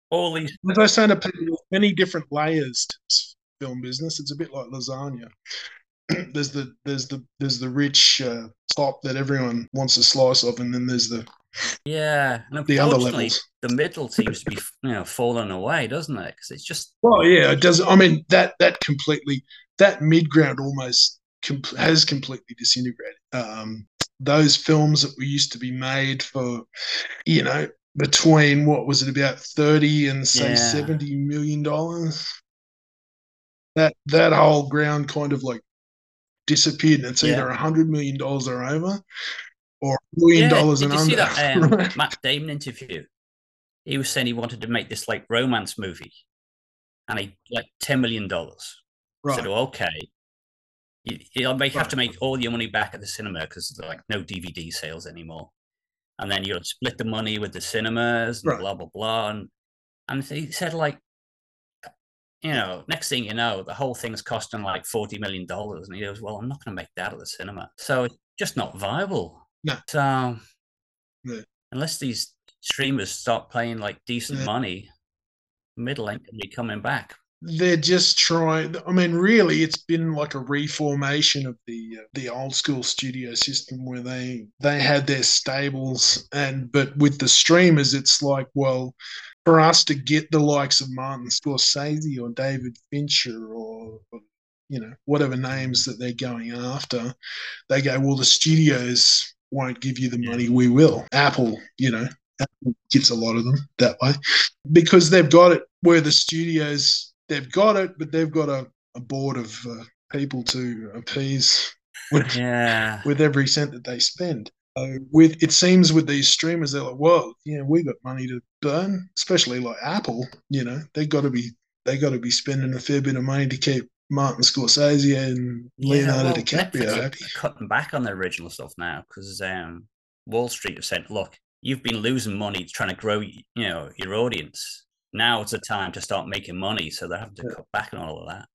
all 0.09 0.33
these. 0.33 0.57
As 0.77 0.97
I 0.97 1.07
to 1.07 1.57
many 1.71 1.93
different 1.93 2.27
layers 2.31 2.85
to 2.87 3.17
film 3.61 3.81
business. 3.81 4.19
It's 4.19 4.33
a 4.33 4.35
bit 4.35 4.51
like 4.51 4.67
lasagna. 4.67 5.29
there's 6.33 6.51
the 6.51 6.73
there's 6.83 7.07
the 7.07 7.23
there's 7.39 7.59
the 7.59 7.69
rich 7.69 8.21
uh, 8.21 8.47
top 8.75 9.01
that 9.03 9.15
everyone 9.15 9.69
wants 9.73 9.95
a 9.97 10.03
slice 10.03 10.43
of, 10.43 10.59
and 10.59 10.73
then 10.73 10.85
there's 10.85 11.07
the 11.07 11.25
yeah, 11.85 12.41
and 12.51 12.65
the 12.65 12.79
other 12.79 12.97
levels. 12.97 13.47
The 13.61 13.69
middle 13.69 14.09
seems 14.09 14.43
to 14.43 14.51
be 14.51 14.57
you 14.83 14.91
know 14.91 15.05
falling 15.05 15.51
away, 15.51 15.87
doesn't 15.87 16.17
it? 16.17 16.35
Because 16.35 16.51
it's 16.51 16.65
just 16.65 16.95
well, 17.01 17.23
yeah, 17.23 17.51
it 17.51 17.61
does. 17.61 17.79
I 17.79 17.95
mean 17.95 18.25
that 18.29 18.55
that 18.59 18.79
completely 18.81 19.43
that 19.77 20.01
mid 20.01 20.29
ground 20.29 20.59
almost 20.59 21.19
com- 21.43 21.61
has 21.77 22.03
completely 22.03 22.55
disintegrated. 22.57 23.17
Um, 23.33 23.87
those 24.19 24.55
films 24.55 25.01
that 25.01 25.17
were 25.17 25.23
used 25.23 25.51
to 25.53 25.57
be 25.57 25.71
made 25.71 26.21
for, 26.21 26.63
you 27.25 27.43
know, 27.43 27.67
between 27.97 28.65
what 28.65 28.85
was 28.87 29.01
it 29.01 29.09
about 29.09 29.39
30 29.39 30.07
and 30.09 30.27
say 30.27 30.49
yeah. 30.49 30.55
70 30.55 31.15
million 31.15 31.61
dollars 31.63 32.29
that 33.75 33.93
that 34.07 34.31
whole 34.33 34.67
ground 34.69 35.07
kind 35.07 35.33
of 35.33 35.43
like 35.43 35.61
disappeared, 36.47 37.01
and 37.01 37.09
it's 37.09 37.23
Yeah. 37.23 37.33
either 37.33 37.47
a 37.49 37.55
hundred 37.55 37.89
million 37.89 38.17
dollars 38.17 38.47
or 38.47 38.63
over, 38.63 39.01
or 39.81 39.95
a 39.95 40.19
million 40.19 40.49
dollars 40.49 40.79
did 40.79 40.91
and 40.91 40.93
you 40.93 40.99
under. 40.99 41.11
see 41.11 41.15
that 41.15 41.57
um. 41.57 41.91
Matt 41.97 42.17
Damon 42.21 42.49
interview? 42.49 43.03
He 43.85 43.97
was 43.97 44.09
saying 44.09 44.27
he 44.27 44.33
wanted 44.33 44.61
to 44.61 44.67
make 44.67 44.89
this 44.89 45.07
like 45.07 45.25
romance 45.29 45.79
movie, 45.79 46.13
and 47.07 47.19
he 47.19 47.37
like 47.49 47.65
ten 47.79 48.01
million 48.01 48.27
dollars. 48.27 48.81
Right. 49.23 49.35
Said, 49.37 49.47
"Oh, 49.47 49.53
okay, 49.67 49.87
you, 51.03 51.17
you'll 51.35 51.57
make, 51.57 51.73
have 51.73 51.87
to 51.89 51.95
make 51.95 52.15
all 52.21 52.39
your 52.39 52.51
money 52.51 52.67
back 52.67 52.93
at 52.93 53.01
the 53.01 53.07
cinema 53.07 53.41
because 53.41 53.69
there's 53.69 53.87
like 53.89 54.01
no 54.09 54.21
DVD 54.23 54.71
sales 54.71 55.07
anymore, 55.07 55.49
and 56.19 56.31
then 56.31 56.43
you'll 56.43 56.63
split 56.63 56.97
the 56.97 57.05
money 57.05 57.39
with 57.39 57.53
the 57.53 57.61
cinemas 57.61 58.43
and 58.43 58.51
Right. 58.51 58.59
blah 58.59 58.73
blah 58.75 58.87
blah." 58.93 59.29
And 59.29 59.49
and 60.09 60.23
he 60.23 60.51
said 60.51 60.73
like, 60.73 60.99
you 62.43 62.51
know, 62.53 62.83
next 62.87 63.09
thing 63.09 63.25
you 63.25 63.33
know, 63.33 63.63
the 63.63 63.73
whole 63.73 63.95
thing's 63.95 64.21
costing 64.21 64.63
like 64.63 64.85
forty 64.85 65.17
million 65.19 65.45
dollars, 65.45 65.87
and 65.87 65.95
he 65.95 66.03
goes, 66.03 66.21
"Well, 66.21 66.37
I'm 66.37 66.47
not 66.47 66.63
going 66.63 66.75
to 66.75 66.81
make 66.81 66.89
that 66.95 67.13
at 67.13 67.19
the 67.19 67.25
cinema, 67.25 67.69
so 67.77 68.03
it's 68.05 68.17
just 68.37 68.57
not 68.57 68.77
viable." 68.77 69.47
No. 69.63 69.77
So 69.87 70.37
No. 71.23 71.43
unless 71.71 71.97
these 71.99 72.35
streamers 72.61 73.11
start 73.11 73.49
playing 73.49 73.77
like 73.79 73.99
decent 74.05 74.39
Yeah. 74.39 74.45
money, 74.45 74.89
middle 75.77 76.09
be 76.39 76.47
coming 76.47 76.81
back. 76.81 77.15
They're 77.41 77.77
just 77.77 78.19
trying 78.19 78.75
i 78.87 78.91
mean 78.91 79.13
really 79.13 79.63
it's 79.63 79.77
been 79.77 80.13
like 80.13 80.35
a 80.35 80.39
reformation 80.39 81.47
of 81.47 81.57
the 81.65 81.97
uh, 81.99 82.03
the 82.13 82.29
old 82.29 82.53
school 82.53 82.83
studio 82.83 83.33
system 83.33 83.83
where 83.85 84.01
they 84.01 84.45
they 84.59 84.79
had 84.79 85.07
their 85.07 85.23
stables 85.23 86.27
and 86.33 86.71
but 86.71 86.95
with 86.97 87.17
the 87.19 87.27
streamers 87.27 87.93
it's 87.93 88.21
like 88.21 88.47
well 88.53 88.93
for 89.43 89.59
us 89.59 89.83
to 89.83 89.95
get 89.95 90.29
the 90.29 90.39
likes 90.39 90.81
of 90.81 90.91
martin 90.91 91.27
scorsese 91.27 92.21
or 92.21 92.29
david 92.29 92.75
fincher 92.91 93.53
or 93.53 93.99
you 94.69 94.79
know 94.79 94.93
whatever 95.05 95.35
names 95.35 95.83
that 95.83 95.97
they're 95.99 96.13
going 96.13 96.51
after 96.51 97.13
they 97.69 97.81
go 97.81 97.99
well 97.99 98.15
the 98.15 98.25
studios 98.25 99.33
won't 99.51 99.81
give 99.81 99.99
you 99.99 100.09
the 100.09 100.17
money 100.17 100.47
we 100.47 100.69
will. 100.69 101.05
Apple 101.11 101.59
you 101.77 101.91
know 101.91 102.07
apple 102.39 102.73
gives 102.89 103.09
a 103.09 103.15
lot 103.15 103.35
of 103.35 103.43
them 103.43 103.55
that 103.79 103.97
way 104.01 104.13
because 104.71 105.09
they've 105.09 105.29
got 105.29 105.51
it 105.51 105.63
where 105.81 106.01
the 106.01 106.11
studios 106.11 107.10
they've 107.31 107.51
got 107.51 107.77
it, 107.77 107.97
but 107.97 108.11
they've 108.11 108.29
got 108.31 108.49
a, 108.49 108.67
a 108.95 108.99
board 108.99 109.37
of 109.37 109.57
uh, 109.67 109.83
people 110.11 110.43
to 110.43 110.91
appease 110.93 111.73
with, 112.11 112.35
Yeah. 112.35 113.01
with 113.05 113.21
every 113.21 113.47
cent 113.47 113.71
that 113.71 113.85
they 113.85 113.99
spend. 113.99 114.51
So 114.77 114.97
with 115.11 115.41
it 115.43 115.51
seems 115.51 115.91
with 115.91 116.07
these 116.07 116.27
streamers, 116.29 116.71
they're 116.71 116.83
like, 116.83 116.99
well, 116.99 117.33
yeah, 117.45 117.61
we 117.61 117.83
got 117.83 117.95
money 118.03 118.27
to 118.27 118.39
burn, 118.61 119.09
especially 119.17 119.59
like 119.59 119.77
Apple. 119.81 120.27
You 120.49 120.63
know, 120.63 120.81
they 120.93 121.05
got 121.05 121.21
to 121.21 121.29
be 121.29 121.51
they 121.85 121.97
got 121.97 122.11
to 122.11 122.19
be 122.19 122.31
spending 122.31 122.73
a 122.73 122.79
fair 122.79 123.01
bit 123.01 123.15
of 123.15 123.23
money 123.23 123.47
to 123.47 123.57
keep 123.57 123.89
Martin 124.09 124.43
Scorsese 124.43 125.17
and 125.17 125.69
Leonardo 125.79 126.23
well, 126.25 126.33
DiCaprio 126.35 127.01
happy. 127.01 127.25
cutting 127.35 127.67
back 127.67 127.93
on 127.93 128.03
their 128.03 128.15
original 128.15 128.49
stuff 128.49 128.73
now 128.77 129.03
because 129.09 129.41
um, 129.41 129.85
Wall 130.25 130.47
Street 130.47 130.75
have 130.77 130.85
said, 130.85 131.05
"Look, 131.09 131.37
you've 131.61 131.83
been 131.83 131.97
losing 131.97 132.37
money 132.37 132.63
trying 132.63 132.89
to 132.89 132.95
grow, 132.95 133.19
you 133.19 133.43
know, 133.57 133.89
your 133.97 134.15
audience. 134.15 134.85
Now 135.13 135.41
it's 135.41 135.51
the 135.51 135.59
time 135.59 135.91
to 135.93 136.01
start 136.01 136.27
making 136.27 136.57
money." 136.57 136.89
So 136.89 137.07
they're 137.07 137.19
having 137.19 137.35
to 137.35 137.43
Yeah. 137.43 137.55
cut 137.55 137.65
back 137.73 137.93
on 137.93 137.99
all 137.99 138.19
of 138.21 138.29
that. 138.29 138.47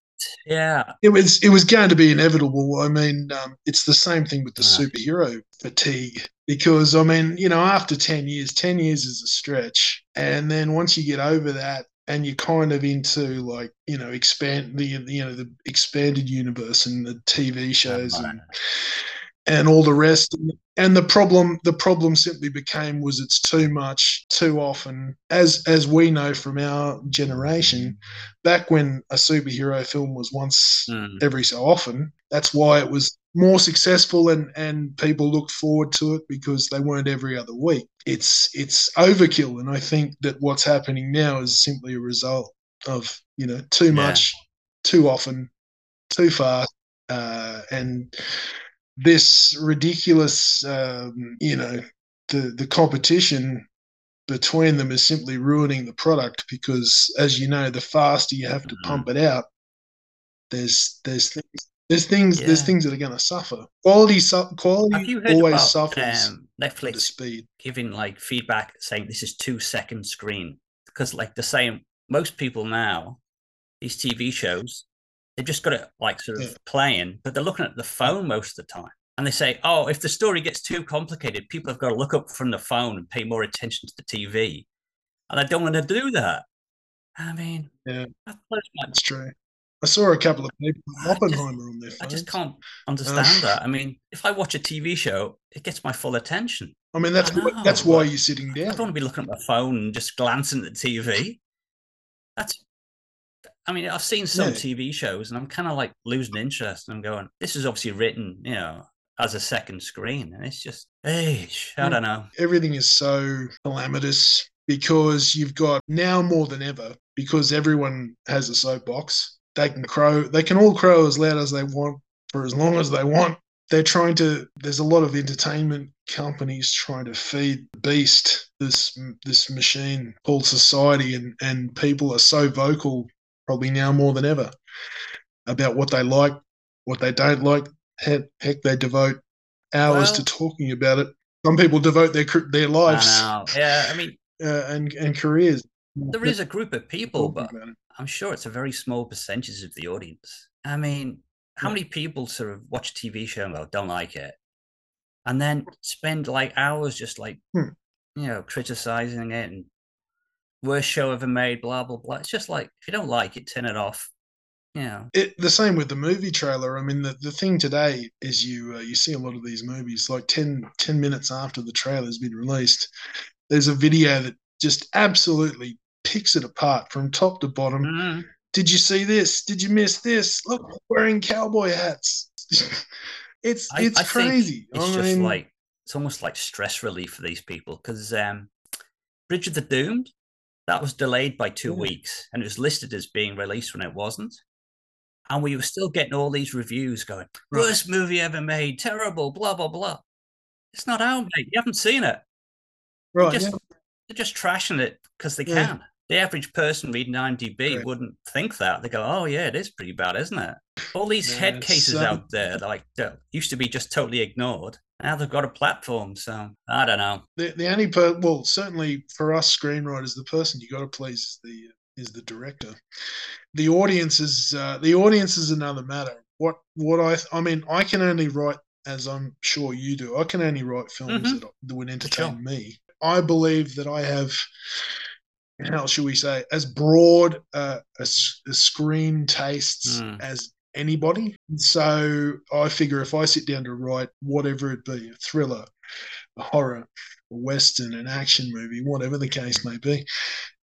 Yeah, 0.47 0.85
It 1.03 1.11
was 1.11 1.43
it 1.43 1.51
was 1.51 1.65
going 1.65 1.89
to 1.91 1.97
be 1.97 2.11
inevitable. 2.11 2.81
I 2.81 2.89
mean, 2.89 3.31
um, 3.33 3.57
it's 3.67 3.85
the 3.85 3.95
same 3.95 4.25
thing 4.25 4.45
with 4.45 4.55
the 4.55 4.63
Right. 4.63 4.89
superhero 4.91 5.43
fatigue 5.61 6.27
because 6.47 6.95
I 6.95 7.03
mean, 7.03 7.37
you 7.37 7.49
know, 7.49 7.61
after 7.61 7.97
ten 7.97 8.27
years, 8.29 8.53
ten 8.53 8.79
years 8.79 9.05
is 9.05 9.23
a 9.23 9.27
stretch, 9.27 10.05
and 10.15 10.51
then 10.51 10.73
once 10.73 10.97
you 10.97 11.05
get 11.05 11.21
over 11.21 11.53
that, 11.53 11.87
and 12.09 12.25
you're 12.25 12.35
kind 12.37 12.73
of 12.73 12.85
into 12.85 13.27
like 13.43 13.73
you 13.87 13.99
know 13.99 14.09
expand 14.11 14.79
the 14.79 14.85
you 14.87 15.25
know 15.25 15.35
the 15.35 15.51
expanded 15.67 16.29
universe 16.31 16.87
and 16.87 17.07
the 17.07 17.21
TV 17.27 17.75
shows 17.75 18.19
and 18.19 18.41
and 19.47 19.69
all 19.69 19.83
the 19.83 19.95
rest. 19.95 20.35
And 20.77 20.97
the 20.97 21.03
problem, 21.03 21.59
the 21.65 21.73
problem 21.73 22.17
simply 22.17 22.49
became 22.51 23.01
was 23.01 23.21
it's 23.21 23.41
too 23.41 23.69
much, 23.73 24.27
too 24.29 24.61
often. 24.61 25.17
As 25.31 25.63
as 25.67 25.87
we 25.87 26.11
know 26.11 26.35
from 26.35 26.59
our 26.59 27.01
generation, 27.09 27.97
back 28.45 28.71
when 28.71 29.03
a 29.11 29.17
superhero 29.17 29.87
film 29.87 30.15
was 30.15 30.33
once 30.33 30.87
Mm. 30.91 31.19
every 31.23 31.45
so 31.45 31.65
often, 31.65 32.13
that's 32.31 32.53
why 32.53 32.81
it 32.81 32.91
was 32.91 33.17
more 33.35 33.59
successful 33.59 34.29
and 34.31 34.51
and 34.57 34.97
people 34.99 35.31
looked 35.31 35.51
forward 35.51 35.93
to 35.93 36.15
it 36.15 36.23
because 36.29 36.69
they 36.69 36.81
weren't 36.81 37.09
every 37.09 37.37
other 37.39 37.55
week. 37.55 37.87
It's 38.07 38.49
it's 38.55 38.91
overkill, 38.97 39.61
and 39.61 39.71
I 39.71 39.81
think 39.81 40.15
that 40.21 40.37
what's 40.41 40.65
happening 40.65 41.11
now 41.13 41.41
is 41.41 41.63
simply 41.63 41.95
a 41.95 42.01
result 42.01 42.53
of 42.87 43.19
you 43.37 43.47
know 43.47 43.61
too 43.71 43.93
Yeah. 43.93 43.93
much, 43.93 44.35
too 44.85 45.09
often, 45.09 45.51
too 46.11 46.31
fast, 46.31 46.73
uh, 47.09 47.63
and 47.71 48.15
this 48.97 49.57
ridiculous, 49.61 50.65
um, 50.65 51.37
you 51.41 51.57
know, 51.57 51.81
the 52.29 52.53
the 52.57 52.67
competition 52.67 53.67
between 54.27 54.77
them 54.77 54.91
is 54.91 55.05
simply 55.05 55.39
ruining 55.39 55.85
the 55.85 55.93
product 55.95 56.45
because, 56.51 57.15
as 57.19 57.39
you 57.39 57.49
know, 57.49 57.71
the 57.71 57.81
faster 57.81 58.35
you 58.35 58.49
have 58.49 58.67
to 58.67 58.75
Mhm. 58.75 58.83
pump 58.85 59.09
it 59.09 59.17
out, 59.17 59.45
there's 60.51 61.01
there's 61.05 61.33
things 61.33 61.45
there's 61.89 62.07
things 62.07 62.39
there's 62.41 62.63
things 62.63 62.85
that 62.85 62.93
are 62.93 62.97
going 62.97 63.13
to 63.13 63.19
suffer. 63.19 63.65
Quality 63.85 64.19
su- 64.21 64.49
quality 64.57 65.17
always 65.29 65.55
about 65.55 65.69
suffers 65.69 66.29
um, 66.29 66.49
Netflix 66.61 67.01
speed. 67.03 67.47
giving 67.61 67.93
like 67.93 68.19
feedback 68.19 68.75
saying 68.81 69.07
this 69.07 69.23
is 69.23 69.37
two 69.37 69.61
second 69.61 70.05
screen 70.05 70.59
because 70.87 71.15
like 71.15 71.35
the 71.35 71.43
same 71.43 71.83
most 72.09 72.37
people 72.37 72.65
now 72.65 73.21
these 73.81 73.97
tv 73.97 74.33
shows 74.33 74.86
they've 75.37 75.47
just 75.47 75.63
got 75.63 75.73
it 75.75 75.85
like 76.01 76.21
sort 76.21 76.39
of 76.39 76.45
Yeah. 76.45 76.51
playing 76.67 77.19
but 77.23 77.35
they're 77.35 77.43
looking 77.43 77.65
at 77.67 77.77
the 77.77 77.85
phone 77.85 78.27
most 78.27 78.59
of 78.59 78.67
the 78.67 78.73
time 78.73 78.91
and 79.19 79.27
they 79.27 79.31
say 79.31 79.59
oh 79.65 79.89
if 79.89 80.01
the 80.01 80.09
story 80.09 80.41
gets 80.41 80.61
too 80.63 80.83
complicated 80.85 81.49
people 81.49 81.71
have 81.73 81.79
got 81.81 81.91
to 81.91 81.95
look 81.95 82.15
up 82.15 82.31
from 82.31 82.51
the 82.51 82.59
phone 82.59 82.97
and 82.97 83.09
pay 83.11 83.25
more 83.25 83.43
attention 83.43 83.89
to 83.89 83.95
the 83.99 84.03
tv 84.05 84.67
and 85.31 85.39
i 85.41 85.45
don't 85.45 85.63
want 85.63 85.75
to 85.75 85.83
do 85.83 86.11
that 86.11 86.45
i 87.19 87.33
mean 87.33 87.71
Yeah. 87.87 88.07
that 88.27 88.37
blows 88.51 88.63
my- 88.77 88.87
That's 88.87 89.03
true. 89.03 89.31
I 89.83 89.87
saw 89.89 90.11
a 90.11 90.17
couple 90.17 90.45
of 90.47 90.51
people 90.61 90.83
I 91.05 91.15
just- 91.29 91.41
on 91.43 91.79
their 91.81 91.91
i 92.01 92.07
just 92.07 92.27
can't 92.27 92.53
uh, 92.53 92.91
understand 92.91 93.43
that 93.43 93.63
i 93.67 93.67
mean 93.67 93.99
if 94.11 94.25
i 94.25 94.31
watch 94.31 94.55
a 94.55 94.59
tv 94.59 94.97
show 94.97 95.39
it 95.53 95.63
gets 95.63 95.85
my 95.85 95.93
full 95.93 96.17
attention 96.17 96.73
I 96.95 96.99
mean, 96.99 97.13
that's 97.13 97.31
I 97.37 97.41
why, 97.41 97.63
that's 97.63 97.85
why 97.85 98.05
you're 98.05 98.17
sitting 98.17 98.55
there. 98.55 98.69
I 98.69 98.71
don't 98.71 98.79
want 98.87 98.89
to 98.89 98.95
be 98.95 99.03
looking 99.03 99.25
at 99.25 99.29
my 99.29 99.37
phone 99.47 99.77
and 99.77 99.93
just 99.93 100.17
glancing 100.17 100.65
at 100.65 100.73
the 100.73 100.81
TV. 100.81 101.39
That's, 102.39 102.65
I 103.69 103.73
mean, 103.73 103.89
I've 103.89 104.03
seen 104.03 104.27
some 104.27 104.51
Yeah. 104.51 104.55
TV 104.55 104.93
shows 104.95 105.31
and 105.31 105.39
I'm 105.39 105.47
kind 105.47 105.69
of 105.69 105.77
like 105.77 105.93
losing 106.05 106.37
interest. 106.37 106.89
And 106.89 106.97
I'm 106.97 107.03
going, 107.03 107.29
this 107.41 107.57
is 107.57 107.67
obviously 107.67 107.93
written, 107.93 108.39
you 108.45 108.55
know, 108.55 108.83
as 109.19 109.35
a 109.35 109.41
second 109.41 109.83
screen. 109.83 110.35
And 110.35 110.45
it's 110.45 110.63
just, 110.63 110.87
hey, 111.03 111.49
I 111.77 111.89
don't 111.89 112.03
know. 112.03 112.27
everything 112.39 112.75
is 112.75 112.91
so 112.91 113.47
calamitous 113.65 114.49
because 114.69 115.35
you've 115.35 115.55
got 115.55 115.81
now 115.89 116.23
more 116.23 116.47
than 116.47 116.63
ever 116.63 116.95
because 117.15 117.53
everyone 117.53 118.15
has 118.29 118.49
a 118.49 118.55
soapbox 118.55 119.39
they 119.55 119.69
can 119.71 119.83
crow 119.85 120.23
they 120.23 120.43
can 120.43 120.59
all 120.59 120.75
crow 120.75 121.07
as 121.07 121.19
loud 121.19 121.39
as 121.39 121.51
they 121.51 121.63
want 121.63 121.99
for 122.31 122.45
as 122.45 122.55
long 122.55 122.75
as 122.77 122.91
they 122.91 123.05
want 123.05 123.39
they're 123.71 123.83
trying 123.83 124.15
to 124.15 124.47
there's 124.57 124.81
a 124.81 124.85
lot 124.85 125.03
of 125.05 125.15
entertainment 125.15 125.89
companies 126.11 126.73
trying 126.73 127.05
to 127.05 127.15
feed 127.15 127.67
the 127.73 127.79
beast 127.79 128.51
this 128.61 128.99
this 129.25 129.49
machine 129.51 130.13
called 130.25 130.45
society 130.45 131.15
and 131.15 131.33
and 131.41 131.75
people 131.77 132.13
are 132.13 132.19
so 132.19 132.49
vocal 132.49 133.07
probably 133.47 133.71
now 133.71 133.93
more 133.93 134.13
than 134.13 134.25
ever 134.25 134.51
about 135.47 135.77
what 135.77 135.91
they 135.91 136.03
like 136.03 136.33
what 136.85 137.01
they 137.01 137.13
don't 137.13 137.43
like 137.43 137.69
heck, 137.99 138.23
heck 138.41 138.63
they 138.63 138.77
devote 138.77 139.21
hours 139.75 140.13
to 140.13 140.25
talking 140.25 140.73
about 140.73 140.99
it 140.99 141.09
some 141.45 141.57
people 141.57 141.79
devote 141.79 142.13
their 142.13 142.25
their 142.51 142.69
lives 142.69 143.07
I. 143.09 143.45
Yeah, 143.57 143.87
I 143.91 143.97
mean, 143.97 144.17
uh, 144.45 144.65
and 144.69 144.93
and 144.95 145.17
careers. 145.17 145.63
there 145.95 146.25
is 146.25 146.41
a 146.41 146.45
group 146.45 146.73
of 146.73 146.89
people, 146.89 147.29
but. 147.31 147.51
I'm 147.99 148.05
sure 148.05 148.35
it's 148.35 148.45
a 148.45 148.51
very 148.51 148.73
small 148.73 149.07
percentage 149.07 149.63
of 149.63 149.73
the 149.75 149.89
audience. 149.89 150.49
I 150.67 150.77
mean, 150.77 151.21
how 151.57 151.69
Yeah. 151.69 151.75
many 151.77 151.85
people 151.85 152.27
sort 152.27 152.51
of 152.51 152.61
watch 152.69 152.91
a 152.91 152.95
TV 152.95 153.27
show 153.27 153.47
and 153.47 153.55
go, 153.55 153.65
don't 153.73 153.89
like 153.89 154.15
it, 154.17 154.35
and 155.25 155.41
then 155.41 155.65
spend 155.81 156.29
like 156.29 156.53
hours 156.59 156.95
just 156.95 157.19
like, 157.19 157.39
Hmm. 157.55 157.71
you 158.15 158.27
know, 158.27 158.43
criticizing 158.43 159.31
it 159.31 159.51
and 159.51 159.65
worst 160.63 160.89
show 160.89 161.13
ever 161.13 161.27
made, 161.27 161.61
blah 161.61 161.85
blah 161.85 161.97
blah. 161.99 162.17
It's 162.17 162.29
just 162.29 162.49
like 162.49 162.69
if 162.81 162.89
you 162.89 162.93
don't 162.93 163.09
like 163.09 163.37
it, 163.37 163.51
turn 163.53 163.65
it 163.67 163.77
off. 163.77 164.09
Yeah. 164.75 165.05
It, 165.15 165.35
the 165.39 165.49
same 165.49 165.75
with 165.75 165.89
the 165.89 165.97
movie 165.97 166.31
trailer. 166.31 166.79
I 166.79 166.83
mean, 166.83 167.01
the, 167.01 167.17
the 167.23 167.31
thing 167.31 167.59
today 167.59 168.11
is 168.21 168.45
you 168.45 168.75
uh, 168.77 168.81
you 168.81 168.95
see 168.95 169.15
a 169.15 169.19
lot 169.19 169.35
of 169.35 169.43
these 169.43 169.65
movies 169.65 170.11
like 170.11 170.27
10, 170.27 170.69
10 170.77 171.01
minutes 171.01 171.31
after 171.31 171.63
the 171.63 171.73
trailer's 171.73 172.19
been 172.19 172.35
released. 172.35 172.89
There's 173.49 173.69
a 173.69 173.75
video 173.75 174.21
that 174.21 174.35
just 174.61 174.89
absolutely 174.95 175.79
picks 176.05 176.37
it 176.37 176.45
apart 176.45 176.93
from 176.93 177.11
top 177.11 177.41
to 177.41 177.49
bottom. 177.49 177.85
Mhm. 177.85 178.25
Did 178.53 178.71
you 178.71 178.77
see 178.79 179.05
this? 179.05 179.45
Did 179.45 179.63
you 179.63 179.71
miss 179.71 180.01
this? 180.03 180.45
Look, 180.47 180.63
wearing 180.91 181.21
cowboy 181.23 181.71
hats. 181.71 182.31
it's 183.43 183.73
I- 183.73 183.83
it's 183.83 183.99
I 184.01 184.05
crazy. 184.05 184.69
it's 184.73 184.85
I 184.85 184.93
just 184.95 185.19
like 185.19 185.51
it's 185.85 185.95
almost 185.97 186.23
like 186.23 186.37
stress 186.37 186.83
relief 186.83 187.15
for 187.15 187.23
these 187.23 187.41
people 187.41 187.77
because 187.77 188.13
um, 188.13 188.51
Bridge 189.29 189.47
of 189.47 189.55
the 189.55 189.61
Doomed 189.63 190.11
that 190.67 190.81
was 190.83 190.95
delayed 190.95 191.37
by 191.39 191.49
two 191.51 191.71
Yeah. 191.73 191.79
weeks 191.81 192.29
and 192.33 192.43
it 192.43 192.47
was 192.47 192.59
listed 192.59 192.93
as 192.93 193.07
being 193.07 193.37
released 193.37 193.75
when 193.75 193.87
it 193.87 193.95
wasn't. 193.95 194.35
and 195.29 195.43
we 195.43 195.57
were 195.57 195.63
still 195.63 195.89
getting 195.89 196.15
all 196.15 196.31
these 196.31 196.55
reviews 196.55 197.03
going, 197.03 197.27
worst 197.51 197.89
movie 197.89 198.21
ever 198.21 198.41
made, 198.41 198.79
terrible, 198.79 199.33
blah 199.33 199.55
blah 199.55 199.67
blah. 199.69 199.99
It's 200.73 200.87
not 200.87 201.01
out, 201.01 201.25
mate. 201.37 201.49
You 201.51 201.59
haven't 201.61 201.75
seen 201.75 202.05
it. 202.05 202.21
Right. 203.13 203.31
They're 203.33 203.41
just, 203.41 203.53
yeah. 203.53 203.77
they're 204.09 204.15
just 204.17 204.37
trashing 204.37 204.79
it 204.79 205.01
because 205.19 205.35
they 205.37 205.45
Yeah. 205.45 205.67
can. 205.67 205.85
The 206.09 206.19
average 206.19 206.53
person 206.53 206.93
reading 206.93 207.15
IMDb 207.15 207.73
Correct. 207.73 207.85
wouldn't 207.87 208.15
think 208.29 208.59
that. 208.59 208.83
They 208.83 208.89
go, 208.89 209.03
"Oh 209.03 209.25
yeah, 209.25 209.49
it 209.49 209.57
is 209.57 209.71
pretty 209.71 209.93
bad, 209.93 210.17
isn't 210.17 210.39
it?" 210.39 210.55
All 210.95 211.07
these 211.07 211.37
head 211.37 211.61
cases 211.63 211.97
um, 211.97 212.05
out 212.05 212.31
there, 212.31 212.59
that, 212.59 212.67
like 212.67 212.85
used 213.33 213.51
to 213.51 213.57
be 213.57 213.69
just 213.69 213.91
totally 213.93 214.21
ignored. 214.21 214.79
Now 215.03 215.17
they've 215.17 215.29
got 215.29 215.45
a 215.45 215.49
platform, 215.49 216.15
so 216.17 216.51
I 216.69 216.85
don't 216.87 216.99
know. 216.99 217.23
The, 217.37 217.53
the 217.57 217.69
only 217.69 217.89
per 217.89 218.19
well, 218.21 218.45
certainly 218.45 219.05
for 219.15 219.35
us 219.35 219.55
screenwriters, 219.55 220.15
the 220.15 220.25
person 220.25 220.61
you 220.61 220.69
got 220.69 220.81
to 220.81 220.87
please 220.87 221.21
is 221.21 221.41
the 221.43 221.69
is 222.03 222.09
the 222.13 222.23
director. 222.23 222.73
The 223.55 223.69
audience 223.69 224.21
is 224.21 224.55
uh, 224.57 224.79
the 224.79 224.95
audience 224.95 225.37
is 225.37 225.51
another 225.51 225.83
matter. 225.83 226.23
What 226.39 226.57
what 226.77 227.01
I 227.01 227.17
I 227.37 227.41
mean, 227.41 227.65
I 227.69 227.83
can 227.83 228.01
only 228.01 228.29
write 228.29 228.59
as 228.87 229.09
I'm 229.09 229.35
sure 229.41 229.75
you 229.75 229.97
do. 229.97 230.19
I 230.19 230.25
can 230.25 230.41
only 230.41 230.63
write 230.63 230.93
films 230.93 231.33
Mhm. 231.33 231.41
that, 231.41 231.51
that 231.65 231.75
would 231.75 231.91
entertain 231.91 232.27
Sure. 232.35 232.39
me. 232.43 232.77
I 233.03 233.21
believe 233.21 233.75
that 233.75 233.89
I 233.89 234.03
have. 234.03 234.33
How 235.65 235.87
should 235.87 236.05
we 236.05 236.15
say? 236.15 236.45
As 236.53 236.67
broad 236.67 237.41
uh, 237.55 237.79
a, 237.99 238.03
a 238.03 238.55
screen 238.55 239.27
tastes 239.27 240.01
Mm. 240.03 240.21
as 240.21 240.53
anybody. 240.75 241.35
So 241.57 242.35
I 242.53 242.69
figure 242.69 243.01
if 243.01 243.15
I 243.15 243.25
sit 243.25 243.47
down 243.47 243.65
to 243.65 243.73
write 243.75 244.11
whatever 244.21 244.73
it 244.73 244.85
be, 244.85 245.09
a 245.09 245.15
thriller, 245.15 245.65
a 246.37 246.43
horror, 246.43 246.87
a 247.31 247.35
western, 247.35 247.95
an 247.95 248.07
action 248.07 248.51
movie, 248.53 248.83
whatever 248.85 249.17
the 249.17 249.29
case 249.29 249.65
may 249.65 249.79
be, 249.79 250.05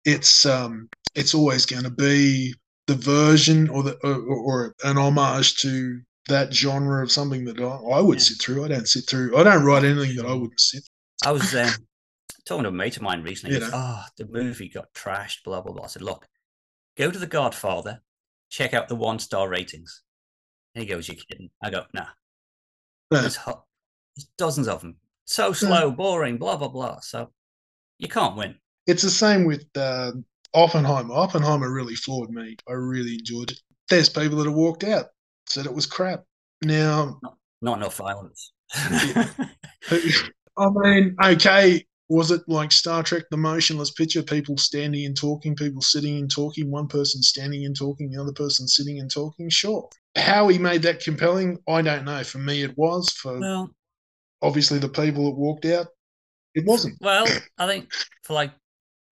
it's 0.04 0.46
um 0.46 0.90
it's 1.16 1.34
always 1.34 1.66
going 1.66 1.84
to 1.84 1.90
be 1.92 2.54
the 2.88 2.96
version 2.96 3.70
or 3.70 3.84
the 3.84 3.98
or, 4.04 4.16
or 4.16 4.76
an 4.84 4.98
homage 4.98 5.56
to 5.62 6.02
that 6.28 6.54
genre 6.54 7.02
of 7.04 7.12
something 7.12 7.46
that 7.46 7.60
I, 7.62 7.66
I 7.98 8.02
would 8.02 8.18
Yeah. 8.20 8.24
sit 8.24 8.42
through. 8.42 8.66
I 8.66 8.68
don't 8.68 8.88
sit 8.90 9.08
through. 9.08 9.38
I 9.38 9.44
don't 9.44 9.64
write 9.64 9.86
anything 9.86 10.16
that 10.18 10.26
I 10.26 10.34
wouldn't 10.34 10.60
sit. 10.60 10.84
I 11.26 11.32
was 11.32 11.56
um, 11.56 11.70
talking 12.46 12.64
to 12.64 12.70
a 12.70 12.72
mate 12.72 12.98
of 12.98 13.04
mine 13.04 13.24
recently. 13.24 13.56
He 13.56 13.62
goes, 13.62 13.72
oh, 13.74 14.04
the 14.18 14.28
movie 14.28 14.70
got 14.70 14.94
trashed, 14.94 15.44
blah, 15.44 15.62
blah, 15.62 15.74
blah. 15.74 15.84
I 15.84 15.88
said, 15.88 16.02
look, 16.02 16.28
go 16.98 17.12
to 17.12 17.20
The 17.20 17.28
Godfather, 17.28 18.02
check 18.50 18.74
out 18.74 18.88
the 18.88 18.96
one 18.96 19.20
star 19.20 19.50
ratings. 19.50 20.04
And 20.76 20.84
he 20.84 20.90
goes, 20.90 21.08
You're 21.08 21.18
kidding. 21.18 21.50
I 21.62 21.70
go, 21.70 21.84
Nah, 21.94 22.06
there's, 23.10 23.36
ho- 23.36 23.66
there's 24.16 24.30
dozens 24.38 24.68
of 24.68 24.82
them. 24.82 24.96
So 25.26 25.54
slow, 25.54 25.92
boring, 25.92 26.38
blah, 26.38 26.58
blah, 26.58 26.68
blah. 26.68 27.00
So 27.02 27.32
you 27.98 28.08
can't 28.08 28.36
win. 28.38 28.56
It's 28.88 29.04
the 29.04 29.10
same 29.10 29.46
with 29.46 29.66
uh, 29.76 30.12
Oppenheimer. 30.54 31.14
Oppenheimer 31.14 31.72
really 31.72 31.96
floored 31.96 32.32
me. 32.32 32.56
I 32.68 32.74
really 32.74 33.16
enjoyed 33.16 33.52
it. 33.52 33.60
There's 33.90 34.10
people 34.10 34.38
that 34.38 34.46
have 34.46 34.56
walked 34.56 34.84
out, 34.84 35.08
said 35.48 35.66
it 35.66 35.74
was 35.74 35.86
crap. 35.86 36.24
Now, 36.62 37.20
Not 37.62 37.78
enough 37.78 37.98
violence. 37.98 38.54
I 38.74 40.70
mean, 40.70 41.16
okay, 41.24 41.86
was 42.12 42.30
it 42.30 42.41
like 42.47 42.74
Star 42.74 43.04
Trek: 43.04 43.24
The 43.32 43.38
Motionless 43.38 43.91
Picture? 43.91 44.21
People 44.21 44.58
standing 44.58 45.06
and 45.06 45.15
talking, 45.15 45.56
people 45.56 45.82
sitting 45.82 46.17
and 46.17 46.30
talking, 46.30 46.69
one 46.69 46.88
person 46.88 47.21
standing 47.21 47.65
and 47.65 47.76
talking, 47.76 48.12
the 48.12 48.21
other 48.21 48.34
person 48.34 48.67
sitting 48.67 49.00
and 49.00 49.10
talking. 49.10 49.50
Sure. 49.50 49.89
How 50.17 50.50
he 50.50 50.58
made 50.58 50.82
that 50.82 51.00
compelling, 51.00 51.58
I 51.69 51.82
don't 51.82 52.04
know. 52.04 52.21
For 52.26 52.38
me, 52.39 52.63
it 52.63 52.78
was. 52.78 53.10
For 53.12 53.39
well, 53.39 53.69
obviously 54.41 54.78
the 54.78 54.89
people 54.89 55.26
that 55.26 55.38
walked 55.38 55.65
out, 55.65 55.88
it 56.54 56.65
wasn't. 56.65 56.97
well, 57.00 57.28
I 57.58 57.65
think 57.65 57.89
for 58.24 58.34
like 58.34 58.52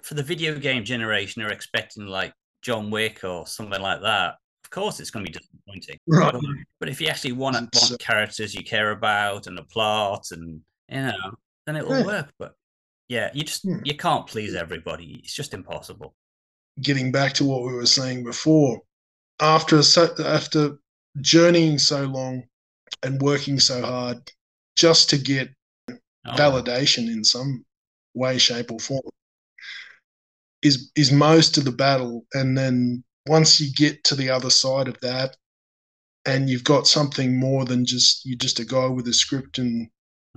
for 0.01 0.15
the 0.15 0.23
video 0.23 0.59
game 0.59 0.83
generation, 0.83 1.41
they're 1.41 1.53
expecting 1.53 2.05
like 2.05 2.33
John 2.61 2.91
Wick 2.91 3.23
or 3.23 3.47
something 3.47 3.81
like 3.81 4.01
that. 4.01 4.35
Of 4.65 4.71
course, 4.71 4.99
it's 4.99 5.09
going 5.09 5.25
to 5.25 5.31
be 5.31 5.39
disappointing. 5.39 5.97
Right. 6.05 6.33
But, 6.33 6.41
but 6.81 6.89
if 6.89 6.99
you 6.99 7.07
actually 7.07 7.31
want 7.31 7.55
want 7.55 7.99
characters 7.99 8.53
you 8.53 8.63
care 8.63 8.91
about 8.91 9.47
and 9.47 9.57
a 9.57 9.63
plot, 9.63 10.25
and 10.31 10.59
you 10.89 11.01
know, 11.01 11.31
then 11.65 11.77
it 11.77 11.87
will 11.87 11.99
Yeah. 11.99 12.05
work. 12.05 12.33
But 12.37 12.55
yeah, 13.09 13.31
you 13.33 13.43
just 13.43 13.63
Hmm. 13.63 13.79
you 13.83 13.95
can't 13.97 14.27
please 14.27 14.55
everybody. 14.55 15.21
It's 15.23 15.33
just 15.33 15.53
impossible. 15.53 16.15
Getting 16.81 17.11
back 17.11 17.33
to 17.33 17.45
what 17.45 17.63
we 17.63 17.73
were 17.73 17.85
saying 17.85 18.23
before, 18.23 18.81
after 19.41 19.83
so, 19.83 20.15
after 20.23 20.77
journeying 21.19 21.79
so 21.79 22.05
long 22.05 22.43
and 23.03 23.21
working 23.21 23.59
so 23.59 23.81
hard 23.81 24.31
just 24.77 25.09
to 25.09 25.17
get 25.17 25.49
Oh, 26.25 26.33
validation 26.35 27.07
in 27.07 27.23
some 27.23 27.65
way, 28.13 28.37
shape, 28.37 28.71
or 28.71 28.79
form 28.79 29.01
is 30.61 30.91
is 30.95 31.11
most 31.11 31.57
of 31.57 31.65
the 31.65 31.71
battle. 31.71 32.25
And 32.33 32.57
then 32.57 33.03
once 33.27 33.59
you 33.59 33.71
get 33.73 34.03
to 34.05 34.15
the 34.15 34.29
other 34.29 34.49
side 34.49 34.87
of 34.87 34.99
that, 35.01 35.37
and 36.25 36.49
you've 36.49 36.65
got 36.65 36.87
something 36.87 37.39
more 37.39 37.65
than 37.65 37.85
just 37.85 38.25
you're 38.25 38.37
just 38.37 38.59
a 38.59 38.65
guy 38.65 38.87
with 38.87 39.07
a 39.07 39.13
script 39.13 39.57
and 39.57 39.89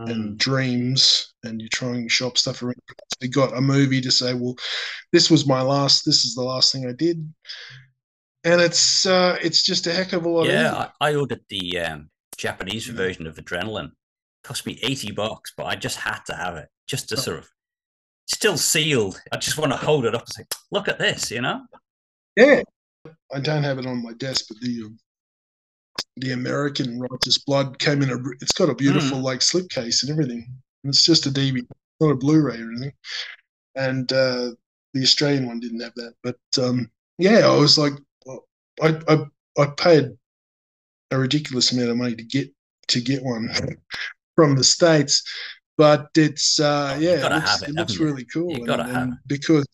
mm, 0.07 0.11
and 0.13 0.39
dreams, 0.39 1.35
and 1.45 1.61
you're 1.61 1.69
trying 1.73 2.03
to 2.05 2.09
shop 2.09 2.39
stuff 2.39 2.63
around. 2.63 2.77
You 3.21 3.29
got 3.29 3.57
a 3.57 3.61
movie 3.61 4.01
to 4.01 4.11
say, 4.11 4.35
well, 4.35 4.57
this 5.13 5.31
was 5.31 5.47
my 5.47 5.63
last. 5.63 6.05
This 6.05 6.25
is 6.25 6.35
the 6.35 6.43
last 6.43 6.73
thing 6.73 6.87
I 6.89 6.93
did, 6.93 7.33
and 8.45 8.61
it's 8.61 9.07
uh, 9.07 9.39
it's 9.43 9.63
just 9.63 9.87
a 9.87 9.93
heck 9.93 10.13
of 10.13 10.25
a 10.25 10.29
lot. 10.29 10.47
yeah. 10.47 10.89
I, 11.01 11.11
I 11.11 11.15
ordered 11.15 11.45
the 11.49 11.79
um, 11.79 12.11
Japanese 12.37 12.89
Yeah. 12.89 12.95
version 12.95 13.27
of 13.27 13.37
Adrenaline. 13.37 13.93
Cost 14.45 14.67
me 14.67 14.79
eighty 14.83 15.13
bucks, 15.13 15.53
but 15.57 15.67
I 15.67 15.77
just 15.77 15.99
had 15.99 16.21
to 16.27 16.35
have 16.35 16.57
it 16.57 16.69
just 16.89 17.09
to 17.11 17.17
Oh. 17.17 17.21
sort 17.21 17.39
of 17.39 17.49
still 18.27 18.57
sealed. 18.57 19.21
I 19.33 19.37
just 19.37 19.59
want 19.59 19.71
to 19.73 19.77
hold 19.77 20.05
it 20.05 20.15
up 20.15 20.23
and 20.23 20.33
say, 20.33 20.45
"Look 20.73 20.89
at 20.89 20.99
this," 20.99 21.31
you 21.31 21.41
know. 21.41 21.63
Yeah, 22.37 22.63
I 23.33 23.41
don't 23.41 23.63
have 23.63 23.79
it 23.79 23.87
on 23.87 24.03
my 24.03 24.15
desk, 24.15 24.47
but 24.49 24.59
the 24.61 24.83
um, 24.87 24.99
the 26.17 26.33
American 26.33 26.99
Righteous 26.99 27.39
Blood 27.39 27.79
came 27.79 28.03
in 28.03 28.11
a. 28.11 28.17
It's 28.41 28.53
got 28.53 28.69
a 28.69 28.75
beautiful 28.75 29.19
like 29.21 29.41
slipcase 29.41 30.03
and 30.03 30.11
everything. 30.11 30.47
And 30.85 30.93
it's 30.93 31.05
just 31.05 31.27
a 31.27 31.31
DVD, 31.31 31.67
not 32.01 32.11
a 32.11 32.17
Blu-ray 32.17 32.61
or 32.61 32.71
anything. 32.71 32.93
And 33.75 34.13
uh, 34.13 34.51
the 34.95 35.03
Australian 35.03 35.47
one 35.47 35.61
didn't 35.61 35.81
have 35.81 35.95
that, 35.95 36.15
but 36.23 36.37
um, 36.63 36.91
yeah, 37.19 37.47
I 37.47 37.57
was 37.57 37.79
like, 37.79 37.95
well, 38.27 38.47
I, 38.83 39.01
I 39.09 39.25
I 39.59 39.67
paid 39.77 40.11
a 41.11 41.19
ridiculous 41.19 41.73
amount 41.73 41.91
of 41.91 41.97
money 41.97 42.15
to 42.15 42.23
get 42.23 42.53
to 42.89 43.01
get 43.01 43.23
one 43.23 43.49
from 44.37 44.57
the 44.57 44.65
states. 44.65 45.23
But 45.79 46.09
it's 46.17 46.61
uh, 46.61 46.95
Oh, 46.97 47.01
yeah, 47.01 47.27
it 47.27 47.33
looks, 47.33 47.63
it, 47.63 47.69
it 47.71 47.75
looks 47.75 47.97
really 47.97 48.25
cool. 48.27 48.59
You 48.59 48.67
gotta 48.67 48.85
have 48.85 49.03
and 49.03 49.15
because 49.27 49.67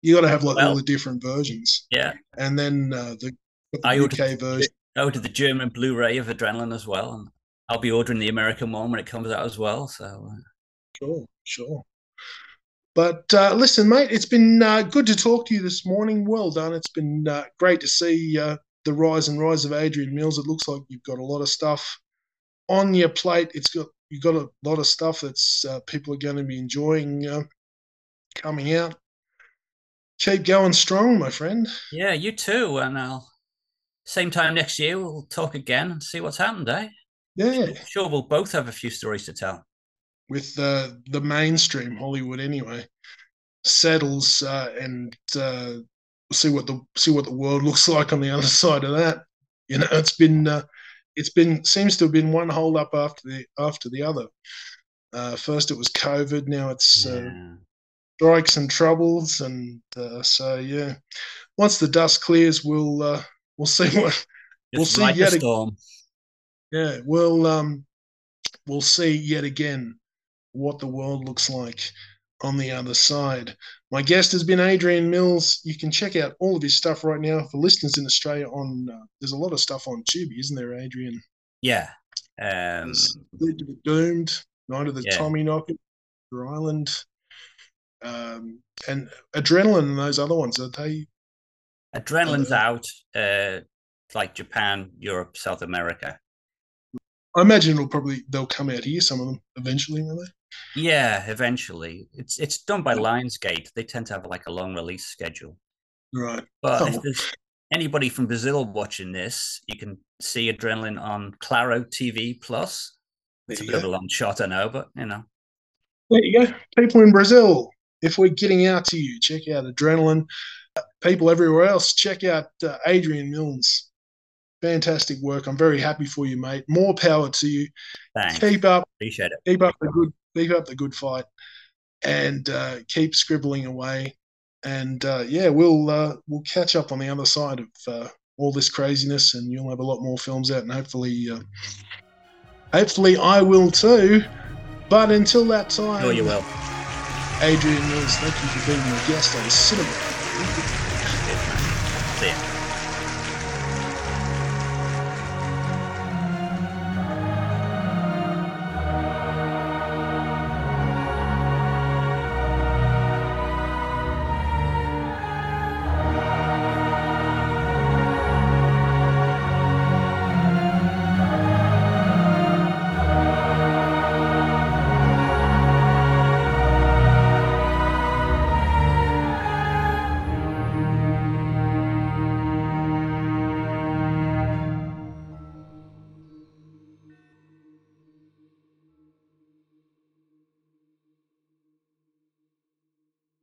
you 0.00 0.14
got 0.14 0.22
to 0.22 0.28
have 0.28 0.44
like 0.44 0.62
all 0.62 0.76
the 0.76 0.82
different 0.82 1.22
versions 1.22 1.86
Yeah, 1.90 2.14
and 2.36 2.58
then 2.58 2.92
uh, 2.92 3.16
the, 3.20 3.36
the 3.72 4.04
UK 4.04 4.38
version. 4.38 4.72
I 4.98 5.04
ordered 5.04 5.22
the 5.22 5.28
German 5.28 5.68
Blu-ray 5.68 6.16
of 6.18 6.26
Adrenaline 6.26 6.74
as 6.74 6.86
well, 6.86 7.14
and 7.14 7.28
I'll 7.68 7.78
be 7.78 7.92
ordering 7.92 8.18
the 8.18 8.28
American 8.28 8.72
one 8.72 8.90
when 8.90 8.98
it 8.98 9.06
comes 9.06 9.30
out 9.30 9.46
as 9.46 9.56
well. 9.56 9.86
So 9.86 10.28
uh, 10.30 10.36
Sure, 10.98 11.24
sure. 11.44 11.82
But 12.94 13.32
uh, 13.32 13.54
listen, 13.54 13.88
mate, 13.88 14.10
it's 14.10 14.26
been 14.26 14.60
uh, 14.60 14.82
good 14.82 15.06
to 15.06 15.14
talk 15.14 15.46
to 15.46 15.54
you 15.54 15.62
this 15.62 15.86
morning. 15.86 16.24
Well 16.24 16.50
done. 16.50 16.74
It's 16.74 16.90
been 16.90 17.28
uh, 17.28 17.44
great 17.60 17.80
to 17.80 17.86
see 17.86 18.36
uh, 18.36 18.56
the 18.84 18.92
rise 18.92 19.28
and 19.28 19.38
rise 19.38 19.64
of 19.64 19.72
Adrian 19.72 20.12
Milnes. 20.12 20.38
It 20.38 20.48
looks 20.48 20.66
like 20.66 20.82
you've 20.88 21.04
got 21.04 21.20
a 21.20 21.24
lot 21.24 21.42
of 21.42 21.48
stuff 21.48 22.00
on 22.68 22.92
your 22.92 23.10
plate. 23.10 23.52
It's 23.54 23.70
got 23.70 23.86
you've 24.10 24.22
got 24.22 24.34
a 24.34 24.48
lot 24.64 24.80
of 24.80 24.86
stuff 24.88 25.20
that's 25.20 25.64
uh, 25.64 25.78
people 25.86 26.12
are 26.14 26.18
going 26.18 26.36
to 26.36 26.42
be 26.42 26.58
enjoying 26.58 27.24
uh, 27.24 27.42
coming 28.34 28.74
out. 28.74 28.96
Keep 30.18 30.44
going 30.44 30.72
strong, 30.72 31.20
my 31.20 31.30
friend. 31.30 31.68
yeah, 31.92 32.14
you 32.14 32.32
too, 32.32 32.78
and 32.78 32.98
I'll 32.98 33.30
same 34.08 34.30
time 34.30 34.54
next 34.54 34.78
year 34.78 34.98
we'll 34.98 35.26
talk 35.30 35.54
again 35.54 35.90
and 35.92 36.02
see 36.02 36.20
what's 36.20 36.38
happened. 36.38 36.68
Eh? 36.68 36.88
Yeah, 37.36 37.66
Sure, 37.86 38.08
we'll 38.08 38.22
both 38.22 38.50
have 38.52 38.68
a 38.68 38.72
few 38.72 38.90
stories 38.90 39.24
to 39.26 39.32
tell. 39.32 39.64
with 40.30 40.58
uh, 40.58 40.88
the 41.10 41.20
mainstream 41.20 41.96
Hollywood 41.96 42.40
anyway 42.40 42.84
settles 43.64 44.42
uh, 44.42 44.72
and 44.80 45.14
uh, 45.36 45.74
see 46.32 46.48
what 46.50 46.66
the 46.66 46.80
see 46.96 47.10
what 47.10 47.26
the 47.26 47.34
world 47.34 47.62
looks 47.68 47.88
like 47.88 48.12
on 48.12 48.20
the 48.20 48.30
other 48.30 48.46
side 48.62 48.84
of 48.84 48.96
that. 48.96 49.18
You 49.68 49.78
know, 49.78 49.86
it's 49.92 50.16
been 50.16 50.48
uh, 50.48 50.62
it's 51.16 51.30
been 51.30 51.64
seems 51.64 51.96
to 51.98 52.04
have 52.04 52.12
been 52.12 52.32
one 52.32 52.48
hold 52.48 52.76
up 52.76 52.90
after 52.94 53.22
the 53.28 53.44
after 53.58 53.88
the 53.90 54.02
other. 54.02 54.26
Uh, 55.12 55.36
first 55.36 55.70
it 55.70 55.78
was 55.78 55.88
COVID, 55.88 56.48
now 56.48 56.70
it's 56.70 57.06
uh, 57.06 57.30
strikes 58.16 58.56
and 58.56 58.70
troubles, 58.70 59.40
and 59.40 59.80
uh, 59.96 60.22
so 60.22 60.56
yeah. 60.56 60.94
Once 61.56 61.78
the 61.78 61.88
dust 61.88 62.22
clears, 62.22 62.64
we'll 62.64 63.02
uh, 63.02 63.22
we'll 63.58 63.66
see 63.66 63.88
what 64.00 64.26
we'll 64.74 64.86
see 64.86 65.02
ride 65.02 65.14
the 65.16 65.18
yet 65.18 65.34
ag- 65.34 65.40
storm. 65.40 65.76
yeah, 66.72 66.98
we'll 67.04 67.46
um, 67.46 67.84
we'll 68.66 68.80
see 68.80 69.14
yet 69.14 69.44
again 69.44 69.98
what 70.52 70.78
the 70.78 70.86
world 70.86 71.26
looks 71.28 71.50
like 71.50 71.90
on 72.42 72.56
the 72.56 72.70
other 72.70 72.94
side. 72.94 73.54
My 73.90 74.00
guest 74.02 74.32
has 74.32 74.44
been 74.44 74.60
Adrian 74.60 75.10
Milnes. 75.10 75.60
You 75.64 75.76
can 75.76 75.90
check 75.90 76.14
out 76.16 76.34
all 76.40 76.56
of 76.56 76.62
his 76.62 76.76
stuff 76.76 77.04
right 77.04 77.20
now 77.20 77.46
for 77.50 77.58
listeners 77.58 77.98
in 77.98 78.06
Australia. 78.06 78.48
On 78.48 78.88
uh, 78.90 79.04
there's 79.20 79.32
a 79.32 79.36
lot 79.36 79.52
of 79.52 79.60
stuff 79.60 79.86
on 79.88 80.02
Tubi, 80.10 80.38
isn't 80.40 80.56
there, 80.56 80.74
Adrian? 80.78 81.20
Yeah. 81.62 81.88
Um, 82.40 82.92
There's 82.92 83.16
of 83.32 83.38
the 83.40 83.76
Doomed, 83.84 84.44
Night 84.68 84.86
of 84.86 84.94
the 84.94 85.02
Yeah. 85.02 85.16
Tommy 85.16 85.42
Knocker, 85.42 85.74
Island, 86.32 86.88
um, 88.04 88.60
and 88.86 89.08
Adrenaline, 89.34 89.88
and 89.90 89.98
those 89.98 90.18
other 90.20 90.34
ones. 90.36 90.60
Are 90.60 90.68
they? 90.68 91.06
Adrenaline's 91.94 92.52
Uh, 92.52 92.54
out. 92.54 92.86
Uh, 93.14 93.60
like 94.14 94.34
Japan, 94.34 94.90
Europe, 94.98 95.36
South 95.36 95.60
America. 95.62 96.18
I 97.36 97.42
imagine 97.42 97.74
it'll 97.74 97.88
probably 97.88 98.22
they'll 98.30 98.46
come 98.46 98.70
out 98.70 98.84
here. 98.84 99.00
Some 99.02 99.20
of 99.20 99.26
them 99.26 99.40
eventually, 99.56 100.02
will 100.02 100.16
they? 100.16 100.80
Yeah, 100.80 101.30
eventually. 101.30 102.08
It's 102.14 102.38
it's 102.38 102.62
done 102.64 102.82
by 102.82 102.94
Lionsgate. 102.94 103.68
They 103.74 103.84
tend 103.84 104.06
to 104.06 104.14
have 104.14 104.26
like 104.26 104.46
a 104.46 104.50
long 104.52 104.74
release 104.74 105.04
schedule. 105.06 105.58
Right. 106.14 106.42
But 106.62 106.82
Oh. 106.82 106.86
if 106.86 107.02
there's 107.02 107.32
anybody 107.72 108.08
from 108.08 108.26
Brazil 108.26 108.64
watching 108.64 109.12
this, 109.12 109.60
you 109.66 109.78
can 109.78 109.98
see 110.22 110.50
Adrenaline 110.50 110.98
on 111.00 111.34
Claro 111.40 111.84
TV 111.84 112.40
Plus. 112.40 112.96
It's 113.48 113.60
a 113.60 113.64
bit 113.64 113.72
you 113.72 113.76
of 113.78 113.84
a 113.84 113.88
long 113.88 114.08
shot, 114.08 114.40
I 114.40 114.46
know, 114.46 114.68
but 114.70 114.88
you 114.96 115.04
know. 115.06 115.24
There 116.10 116.24
you 116.24 116.46
go. 116.46 116.54
People 116.78 117.02
in 117.02 117.12
Brazil, 117.12 117.70
if 118.00 118.16
we're 118.16 118.28
getting 118.28 118.66
out 118.66 118.86
to 118.86 118.98
you, 118.98 119.20
check 119.20 119.46
out 119.48 119.64
Adrenaline. 119.64 120.24
People 121.00 121.30
everywhere 121.30 121.66
else, 121.66 121.94
check 121.94 122.24
out 122.24 122.46
uh, 122.64 122.76
Adrian 122.86 123.30
Milnes. 123.30 123.90
Fantastic 124.62 125.18
work. 125.22 125.46
I'm 125.46 125.56
very 125.56 125.78
happy 125.80 126.04
for 126.04 126.26
you, 126.26 126.36
mate. 126.36 126.64
More 126.68 126.92
power 126.94 127.28
to 127.30 127.46
you. 127.46 127.68
Thanks. 128.14 128.38
Keep 128.40 128.64
up, 128.64 128.88
Appreciate 128.96 129.30
it. 129.30 129.38
keep 129.46 129.62
up 129.62 129.76
the 129.80 129.88
good, 129.88 130.12
keep 130.36 130.50
up 130.50 130.64
the 130.64 130.74
good 130.74 130.94
fight, 130.94 131.24
and 132.02 132.48
uh, 132.50 132.76
keep 132.88 133.14
scribbling 133.14 133.66
away. 133.66 134.16
And 134.64 135.04
uh, 135.04 135.24
yeah, 135.28 135.48
we'll 135.48 135.88
uh, 135.88 136.16
we'll 136.26 136.42
catch 136.42 136.74
up 136.74 136.90
on 136.90 136.98
the 136.98 137.08
other 137.08 137.24
side 137.26 137.60
of 137.60 137.68
uh, 137.86 138.08
all 138.36 138.50
this 138.50 138.68
craziness, 138.68 139.34
and 139.34 139.52
you'll 139.52 139.70
have 139.70 139.78
a 139.78 139.84
lot 139.84 140.02
more 140.02 140.18
films 140.18 140.50
out, 140.50 140.64
and 140.64 140.72
hopefully, 140.72 141.28
uh, 141.30 141.38
hopefully, 142.72 143.16
I 143.16 143.40
will 143.40 143.70
too. 143.70 144.24
But 144.88 145.12
until 145.12 145.44
that 145.46 145.70
time, 145.70 146.02
Sure 146.02 146.12
you 146.12 146.24
will. 146.24 146.44
Adrian 147.42 147.88
Milnes, 147.88 148.16
thank 148.16 148.34
you 148.34 148.48
for 148.48 148.66
being 148.66 148.80
my 148.80 149.04
guest 149.06 149.36
on 149.36 149.44
the 149.44 149.50
Cinema. 149.50 150.77
Ya. 152.20 152.47